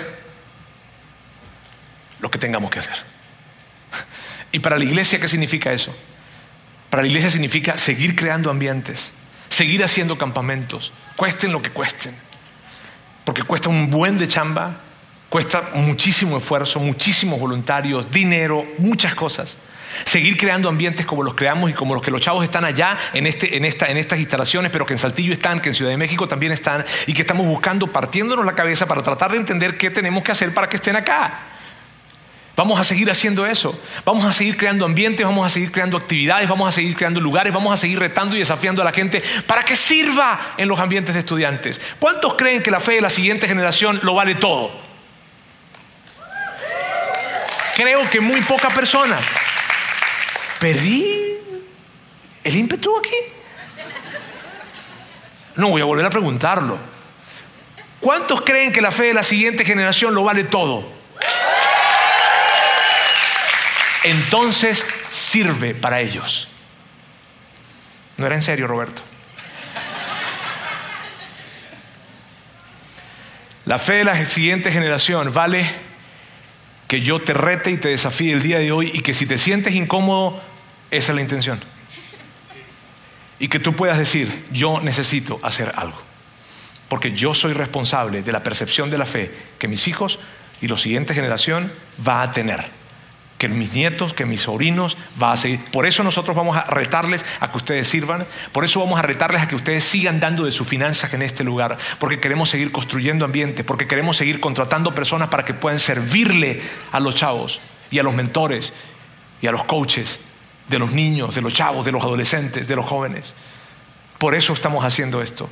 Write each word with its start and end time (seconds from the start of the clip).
lo 2.19 2.31
que 2.31 2.39
tengamos 2.39 2.71
que 2.71 2.79
hacer. 2.79 2.95
¿Y 4.51 4.57
para 4.57 4.79
la 4.79 4.85
iglesia 4.85 5.19
qué 5.19 5.27
significa 5.27 5.71
eso? 5.71 5.95
Para 6.89 7.03
la 7.03 7.09
iglesia 7.09 7.29
significa 7.29 7.77
seguir 7.77 8.15
creando 8.15 8.49
ambientes, 8.49 9.11
seguir 9.49 9.83
haciendo 9.83 10.17
campamentos, 10.17 10.91
cuesten 11.15 11.51
lo 11.51 11.61
que 11.61 11.69
cuesten. 11.69 12.15
Porque 13.23 13.43
cuesta 13.43 13.69
un 13.69 13.91
buen 13.91 14.17
de 14.17 14.27
chamba, 14.27 14.77
cuesta 15.29 15.69
muchísimo 15.75 16.39
esfuerzo, 16.39 16.79
muchísimos 16.79 17.39
voluntarios, 17.39 18.09
dinero, 18.09 18.65
muchas 18.79 19.13
cosas. 19.13 19.59
Seguir 20.05 20.37
creando 20.37 20.69
ambientes 20.69 21.05
como 21.05 21.23
los 21.23 21.33
creamos 21.33 21.69
y 21.69 21.73
como 21.73 21.93
los 21.93 22.03
que 22.03 22.11
los 22.11 22.21
chavos 22.21 22.43
están 22.43 22.65
allá 22.65 22.97
en, 23.13 23.27
este, 23.27 23.57
en, 23.57 23.65
esta, 23.65 23.87
en 23.89 23.97
estas 23.97 24.19
instalaciones, 24.19 24.71
pero 24.71 24.85
que 24.85 24.93
en 24.93 24.99
Saltillo 24.99 25.33
están, 25.33 25.61
que 25.61 25.69
en 25.69 25.75
Ciudad 25.75 25.91
de 25.91 25.97
México 25.97 26.27
también 26.27 26.51
están, 26.51 26.85
y 27.07 27.13
que 27.13 27.21
estamos 27.21 27.45
buscando, 27.45 27.87
partiéndonos 27.87 28.45
la 28.45 28.53
cabeza 28.53 28.85
para 28.85 29.01
tratar 29.01 29.31
de 29.31 29.37
entender 29.37 29.77
qué 29.77 29.89
tenemos 29.89 30.23
que 30.23 30.31
hacer 30.31 30.53
para 30.53 30.69
que 30.69 30.77
estén 30.77 30.95
acá. 30.95 31.39
Vamos 32.55 32.79
a 32.79 32.83
seguir 32.83 33.09
haciendo 33.09 33.45
eso. 33.45 33.79
Vamos 34.05 34.25
a 34.25 34.33
seguir 34.33 34.57
creando 34.57 34.85
ambientes, 34.85 35.25
vamos 35.25 35.45
a 35.45 35.49
seguir 35.49 35.71
creando 35.71 35.97
actividades, 35.97 36.47
vamos 36.49 36.67
a 36.67 36.71
seguir 36.71 36.95
creando 36.95 37.21
lugares, 37.21 37.53
vamos 37.53 37.73
a 37.73 37.77
seguir 37.77 37.97
retando 37.97 38.35
y 38.35 38.39
desafiando 38.39 38.81
a 38.81 38.85
la 38.85 38.91
gente 38.91 39.23
para 39.47 39.63
que 39.63 39.75
sirva 39.75 40.53
en 40.57 40.67
los 40.67 40.79
ambientes 40.79 41.15
de 41.15 41.21
estudiantes. 41.21 41.79
¿Cuántos 41.99 42.33
creen 42.35 42.61
que 42.61 42.69
la 42.69 42.79
fe 42.79 42.93
de 42.93 43.01
la 43.01 43.09
siguiente 43.09 43.47
generación 43.47 43.99
lo 44.03 44.13
vale 44.13 44.35
todo? 44.35 44.71
Creo 47.75 48.07
que 48.09 48.19
muy 48.19 48.41
pocas 48.41 48.73
personas. 48.73 49.21
¿Perdí 50.61 51.39
el 52.43 52.55
ímpetu 52.55 52.95
aquí? 52.95 53.15
No 55.55 55.69
voy 55.69 55.81
a 55.81 55.85
volver 55.85 56.05
a 56.05 56.11
preguntarlo. 56.11 56.77
¿Cuántos 57.99 58.41
creen 58.41 58.71
que 58.71 58.79
la 58.79 58.91
fe 58.91 59.05
de 59.05 59.15
la 59.15 59.23
siguiente 59.23 59.65
generación 59.65 60.13
lo 60.13 60.23
vale 60.23 60.43
todo? 60.43 60.87
Entonces 64.03 64.85
sirve 65.09 65.73
para 65.73 65.99
ellos. 65.99 66.47
No 68.17 68.27
era 68.27 68.35
en 68.35 68.43
serio, 68.43 68.67
Roberto. 68.67 69.01
La 73.65 73.79
fe 73.79 73.93
de 73.93 74.03
la 74.03 74.25
siguiente 74.27 74.71
generación 74.71 75.33
vale 75.33 75.67
que 76.87 77.01
yo 77.01 77.19
te 77.19 77.33
rete 77.33 77.71
y 77.71 77.77
te 77.77 77.89
desafíe 77.89 78.31
el 78.31 78.43
día 78.43 78.59
de 78.59 78.71
hoy 78.71 78.91
y 78.93 78.99
que 78.99 79.15
si 79.15 79.25
te 79.25 79.39
sientes 79.39 79.73
incómodo 79.73 80.50
esa 80.91 81.11
es 81.13 81.15
la 81.15 81.21
intención. 81.21 81.59
Y 83.39 83.47
que 83.47 83.59
tú 83.59 83.73
puedas 83.73 83.97
decir, 83.97 84.45
yo 84.51 84.81
necesito 84.81 85.39
hacer 85.41 85.73
algo. 85.75 85.99
Porque 86.89 87.13
yo 87.13 87.33
soy 87.33 87.53
responsable 87.53 88.21
de 88.21 88.31
la 88.31 88.43
percepción 88.43 88.91
de 88.91 88.97
la 88.97 89.05
fe 89.05 89.33
que 89.57 89.67
mis 89.67 89.87
hijos 89.87 90.19
y 90.61 90.67
la 90.67 90.77
siguiente 90.77 91.15
generación 91.15 91.71
va 92.05 92.21
a 92.21 92.31
tener. 92.31 92.65
Que 93.39 93.47
mis 93.47 93.73
nietos, 93.73 94.13
que 94.13 94.25
mis 94.25 94.41
sobrinos 94.41 94.97
va 95.19 95.31
a 95.31 95.37
seguir. 95.37 95.63
Por 95.71 95.87
eso 95.87 96.03
nosotros 96.03 96.35
vamos 96.35 96.55
a 96.55 96.65
retarles 96.65 97.25
a 97.39 97.49
que 97.49 97.57
ustedes 97.57 97.87
sirvan. 97.87 98.27
Por 98.51 98.65
eso 98.65 98.79
vamos 98.81 98.99
a 98.99 99.01
retarles 99.01 99.41
a 99.41 99.47
que 99.47 99.55
ustedes 99.55 99.83
sigan 99.83 100.19
dando 100.19 100.45
de 100.45 100.51
sus 100.51 100.67
finanzas 100.67 101.11
en 101.15 101.23
este 101.23 101.43
lugar. 101.43 101.77
Porque 101.97 102.19
queremos 102.19 102.49
seguir 102.49 102.71
construyendo 102.71 103.25
ambiente. 103.25 103.63
Porque 103.63 103.87
queremos 103.87 104.17
seguir 104.17 104.39
contratando 104.39 104.93
personas 104.93 105.29
para 105.29 105.45
que 105.45 105.55
puedan 105.55 105.79
servirle 105.79 106.61
a 106.91 106.99
los 106.99 107.15
chavos 107.15 107.59
y 107.89 107.97
a 107.97 108.03
los 108.03 108.13
mentores 108.13 108.73
y 109.41 109.47
a 109.47 109.51
los 109.51 109.63
coaches 109.63 110.19
de 110.71 110.79
los 110.79 110.91
niños, 110.91 111.35
de 111.35 111.41
los 111.41 111.53
chavos, 111.53 111.85
de 111.85 111.91
los 111.91 112.01
adolescentes, 112.01 112.67
de 112.67 112.75
los 112.75 112.85
jóvenes. 112.85 113.35
Por 114.17 114.33
eso 114.33 114.53
estamos 114.53 114.83
haciendo 114.83 115.21
esto. 115.21 115.47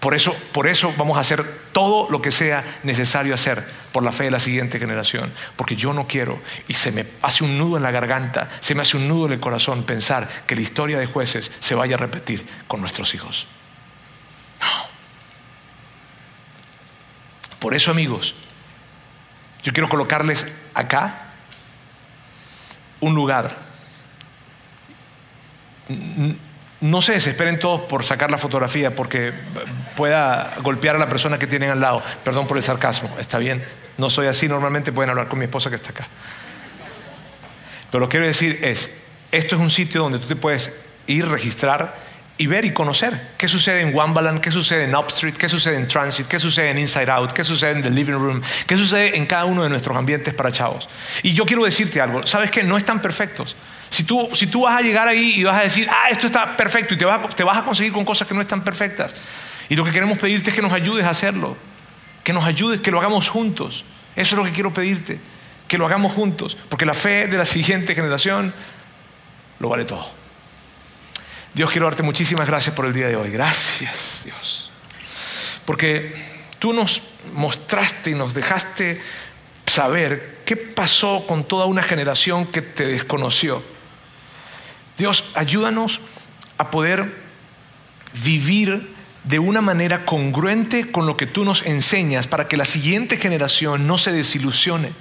Por 0.00 0.14
eso, 0.14 0.34
por 0.52 0.66
eso 0.66 0.92
vamos 0.98 1.16
a 1.16 1.20
hacer 1.20 1.42
todo 1.72 2.10
lo 2.10 2.20
que 2.20 2.30
sea 2.30 2.62
necesario 2.82 3.32
hacer 3.32 3.66
por 3.90 4.02
la 4.02 4.12
fe 4.12 4.24
de 4.24 4.32
la 4.32 4.40
siguiente 4.40 4.78
generación. 4.78 5.32
Porque 5.56 5.76
yo 5.76 5.94
no 5.94 6.06
quiero, 6.06 6.38
y 6.68 6.74
se 6.74 6.92
me 6.92 7.06
hace 7.22 7.42
un 7.42 7.56
nudo 7.56 7.78
en 7.78 7.82
la 7.82 7.90
garganta, 7.90 8.50
se 8.60 8.74
me 8.74 8.82
hace 8.82 8.98
un 8.98 9.08
nudo 9.08 9.26
en 9.26 9.32
el 9.32 9.40
corazón 9.40 9.84
pensar 9.84 10.28
que 10.46 10.56
la 10.56 10.60
historia 10.60 10.98
de 10.98 11.06
jueces 11.06 11.50
se 11.60 11.74
vaya 11.74 11.94
a 11.94 11.98
repetir 11.98 12.46
con 12.68 12.82
nuestros 12.82 13.14
hijos. 13.14 13.46
No. 14.60 14.66
Por 17.58 17.74
eso, 17.74 17.90
amigos, 17.90 18.34
yo 19.62 19.72
quiero 19.72 19.88
colocarles 19.88 20.44
acá 20.74 21.28
un 23.00 23.14
lugar 23.14 23.73
no 26.80 27.00
se 27.00 27.12
desesperen 27.12 27.58
todos 27.58 27.82
por 27.82 28.04
sacar 28.04 28.30
la 28.30 28.38
fotografía 28.38 28.94
porque 28.94 29.32
pueda 29.96 30.52
golpear 30.62 30.96
a 30.96 30.98
la 30.98 31.08
persona 31.08 31.38
que 31.38 31.46
tienen 31.46 31.70
al 31.70 31.80
lado. 31.80 32.02
Perdón 32.22 32.46
por 32.46 32.56
el 32.56 32.62
sarcasmo, 32.62 33.14
está 33.18 33.38
bien. 33.38 33.64
No 33.96 34.10
soy 34.10 34.26
así, 34.26 34.48
normalmente 34.48 34.92
pueden 34.92 35.10
hablar 35.10 35.28
con 35.28 35.38
mi 35.38 35.46
esposa 35.46 35.70
que 35.70 35.76
está 35.76 35.90
acá. 35.90 36.06
Pero 37.90 38.00
lo 38.00 38.08
que 38.08 38.18
quiero 38.18 38.26
decir 38.26 38.58
es, 38.62 38.90
esto 39.30 39.56
es 39.56 39.62
un 39.62 39.70
sitio 39.70 40.02
donde 40.02 40.18
tú 40.18 40.26
te 40.26 40.36
puedes 40.36 40.70
ir, 41.06 41.26
registrar 41.26 41.94
y 42.36 42.48
ver 42.48 42.64
y 42.64 42.72
conocer 42.72 43.30
qué 43.38 43.46
sucede 43.46 43.82
en 43.82 43.94
Wambaland, 43.94 44.40
qué 44.40 44.50
sucede 44.50 44.84
en 44.84 44.94
Upstreet, 44.94 45.36
qué 45.36 45.48
sucede 45.48 45.76
en 45.76 45.86
Transit, 45.86 46.26
qué 46.26 46.40
sucede 46.40 46.70
en 46.70 46.78
Inside 46.78 47.10
Out, 47.10 47.32
qué 47.32 47.44
sucede 47.44 47.70
en 47.70 47.82
The 47.82 47.90
Living 47.90 48.14
Room, 48.14 48.42
qué 48.66 48.76
sucede 48.76 49.16
en 49.16 49.26
cada 49.26 49.44
uno 49.44 49.62
de 49.62 49.68
nuestros 49.68 49.96
ambientes 49.96 50.34
para 50.34 50.50
chavos. 50.50 50.88
Y 51.22 51.32
yo 51.34 51.46
quiero 51.46 51.64
decirte 51.64 52.00
algo, 52.00 52.26
¿sabes 52.26 52.50
qué? 52.50 52.62
No 52.62 52.76
están 52.76 53.00
perfectos. 53.00 53.54
Si 53.90 54.04
tú, 54.04 54.28
si 54.32 54.46
tú 54.46 54.62
vas 54.62 54.78
a 54.78 54.82
llegar 54.82 55.06
ahí 55.06 55.34
y 55.36 55.44
vas 55.44 55.56
a 55.56 55.62
decir, 55.62 55.88
ah, 55.90 56.10
esto 56.10 56.26
está 56.26 56.56
perfecto 56.56 56.94
y 56.94 56.98
te 56.98 57.04
vas, 57.04 57.34
te 57.34 57.44
vas 57.44 57.58
a 57.58 57.64
conseguir 57.64 57.92
con 57.92 58.04
cosas 58.04 58.26
que 58.26 58.34
no 58.34 58.40
están 58.40 58.64
perfectas. 58.64 59.14
Y 59.68 59.76
lo 59.76 59.84
que 59.84 59.92
queremos 59.92 60.18
pedirte 60.18 60.50
es 60.50 60.56
que 60.56 60.62
nos 60.62 60.72
ayudes 60.72 61.04
a 61.06 61.10
hacerlo, 61.10 61.56
que 62.22 62.32
nos 62.32 62.44
ayudes, 62.44 62.80
que 62.80 62.90
lo 62.90 62.98
hagamos 62.98 63.28
juntos. 63.28 63.84
Eso 64.16 64.34
es 64.34 64.38
lo 64.38 64.44
que 64.44 64.52
quiero 64.52 64.72
pedirte, 64.72 65.18
que 65.68 65.78
lo 65.78 65.86
hagamos 65.86 66.12
juntos, 66.12 66.56
porque 66.68 66.86
la 66.86 66.94
fe 66.94 67.26
de 67.26 67.38
la 67.38 67.44
siguiente 67.44 67.94
generación 67.94 68.52
lo 69.60 69.68
vale 69.68 69.84
todo. 69.84 70.10
Dios, 71.54 71.70
quiero 71.70 71.86
darte 71.86 72.02
muchísimas 72.02 72.48
gracias 72.48 72.74
por 72.74 72.84
el 72.84 72.92
día 72.92 73.06
de 73.06 73.16
hoy. 73.16 73.30
Gracias, 73.30 74.22
Dios. 74.24 74.70
Porque 75.64 76.12
tú 76.58 76.72
nos 76.72 77.00
mostraste 77.32 78.10
y 78.10 78.14
nos 78.14 78.34
dejaste 78.34 79.00
saber 79.66 80.33
qué 80.44 80.56
pasó 80.56 81.26
con 81.26 81.44
toda 81.44 81.66
una 81.66 81.82
generación 81.82 82.46
que 82.46 82.62
te 82.62 82.86
desconoció. 82.86 83.62
Dios, 84.96 85.24
ayúdanos 85.34 86.00
a 86.58 86.70
poder 86.70 87.12
vivir 88.22 88.94
de 89.24 89.38
una 89.38 89.60
manera 89.60 90.04
congruente 90.04 90.92
con 90.92 91.06
lo 91.06 91.16
que 91.16 91.26
tú 91.26 91.44
nos 91.44 91.62
enseñas 91.62 92.26
para 92.26 92.46
que 92.46 92.56
la 92.56 92.64
siguiente 92.64 93.16
generación 93.16 93.86
no 93.86 93.98
se 93.98 94.12
desilusione, 94.12 94.92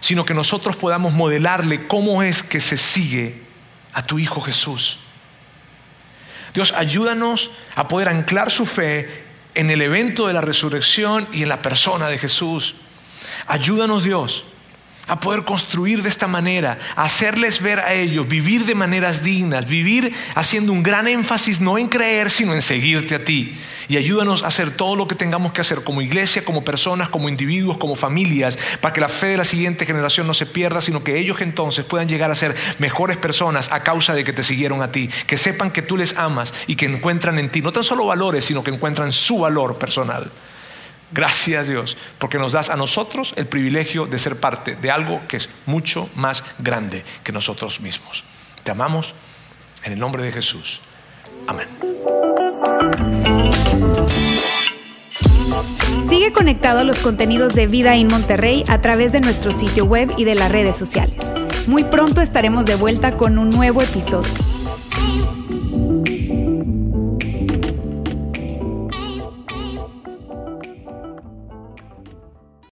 sino 0.00 0.24
que 0.24 0.34
nosotros 0.34 0.76
podamos 0.76 1.14
modelarle 1.14 1.86
cómo 1.86 2.22
es 2.22 2.42
que 2.42 2.60
se 2.60 2.76
sigue 2.76 3.40
a 3.94 4.02
tu 4.02 4.18
Hijo 4.18 4.40
Jesús. 4.42 4.98
Dios, 6.54 6.72
ayúdanos 6.76 7.50
a 7.74 7.88
poder 7.88 8.08
anclar 8.08 8.50
su 8.50 8.66
fe 8.66 9.24
en 9.54 9.70
el 9.70 9.82
evento 9.82 10.26
de 10.26 10.34
la 10.34 10.40
resurrección 10.40 11.26
y 11.32 11.42
en 11.42 11.48
la 11.48 11.62
persona 11.62 12.08
de 12.08 12.18
Jesús. 12.18 12.74
Ayúdanos 13.46 14.04
Dios 14.04 14.44
a 15.08 15.20
poder 15.20 15.44
construir 15.44 16.02
de 16.02 16.08
esta 16.08 16.26
manera, 16.26 16.78
a 16.94 17.04
hacerles 17.04 17.60
ver 17.60 17.80
a 17.80 17.94
ellos, 17.94 18.28
vivir 18.28 18.66
de 18.66 18.74
maneras 18.74 19.22
dignas, 19.22 19.66
vivir 19.66 20.14
haciendo 20.34 20.72
un 20.72 20.82
gran 20.82 21.08
énfasis 21.08 21.60
no 21.60 21.78
en 21.78 21.88
creer, 21.88 22.30
sino 22.30 22.54
en 22.54 22.62
seguirte 22.62 23.14
a 23.14 23.24
ti. 23.24 23.58
Y 23.88 23.96
ayúdanos 23.96 24.42
a 24.42 24.48
hacer 24.48 24.70
todo 24.70 24.96
lo 24.96 25.08
que 25.08 25.14
tengamos 25.14 25.52
que 25.52 25.62
hacer 25.62 25.82
como 25.82 26.02
iglesia, 26.02 26.44
como 26.44 26.62
personas, 26.62 27.08
como 27.08 27.30
individuos, 27.30 27.78
como 27.78 27.96
familias, 27.96 28.58
para 28.82 28.92
que 28.92 29.00
la 29.00 29.08
fe 29.08 29.28
de 29.28 29.38
la 29.38 29.44
siguiente 29.44 29.86
generación 29.86 30.26
no 30.26 30.34
se 30.34 30.44
pierda, 30.44 30.82
sino 30.82 31.02
que 31.02 31.18
ellos 31.18 31.40
entonces 31.40 31.86
puedan 31.86 32.06
llegar 32.06 32.30
a 32.30 32.34
ser 32.34 32.54
mejores 32.78 33.16
personas 33.16 33.72
a 33.72 33.82
causa 33.82 34.14
de 34.14 34.24
que 34.24 34.34
te 34.34 34.42
siguieron 34.42 34.82
a 34.82 34.92
ti, 34.92 35.08
que 35.26 35.38
sepan 35.38 35.70
que 35.70 35.80
tú 35.80 35.96
les 35.96 36.18
amas 36.18 36.52
y 36.66 36.76
que 36.76 36.84
encuentran 36.84 37.38
en 37.38 37.50
ti 37.50 37.62
no 37.62 37.72
tan 37.72 37.82
solo 37.82 38.04
valores, 38.04 38.44
sino 38.44 38.62
que 38.62 38.70
encuentran 38.70 39.10
su 39.10 39.38
valor 39.38 39.78
personal. 39.78 40.30
Gracias 41.10 41.68
Dios, 41.68 41.96
porque 42.18 42.38
nos 42.38 42.52
das 42.52 42.70
a 42.70 42.76
nosotros 42.76 43.32
el 43.36 43.46
privilegio 43.46 44.06
de 44.06 44.18
ser 44.18 44.38
parte 44.38 44.76
de 44.76 44.90
algo 44.90 45.22
que 45.26 45.38
es 45.38 45.48
mucho 45.66 46.08
más 46.14 46.44
grande 46.58 47.04
que 47.24 47.32
nosotros 47.32 47.80
mismos. 47.80 48.24
Te 48.62 48.70
amamos 48.70 49.14
en 49.84 49.92
el 49.92 49.98
nombre 49.98 50.22
de 50.22 50.32
Jesús. 50.32 50.80
Amén. 51.46 51.68
Sigue 56.08 56.32
conectado 56.32 56.80
a 56.80 56.84
los 56.84 56.98
contenidos 56.98 57.54
de 57.54 57.66
Vida 57.66 57.94
en 57.96 58.08
Monterrey 58.08 58.64
a 58.68 58.80
través 58.80 59.12
de 59.12 59.20
nuestro 59.20 59.52
sitio 59.52 59.84
web 59.84 60.12
y 60.16 60.24
de 60.24 60.34
las 60.34 60.50
redes 60.50 60.76
sociales. 60.76 61.22
Muy 61.66 61.84
pronto 61.84 62.20
estaremos 62.20 62.66
de 62.66 62.74
vuelta 62.74 63.16
con 63.16 63.38
un 63.38 63.50
nuevo 63.50 63.82
episodio. 63.82 64.32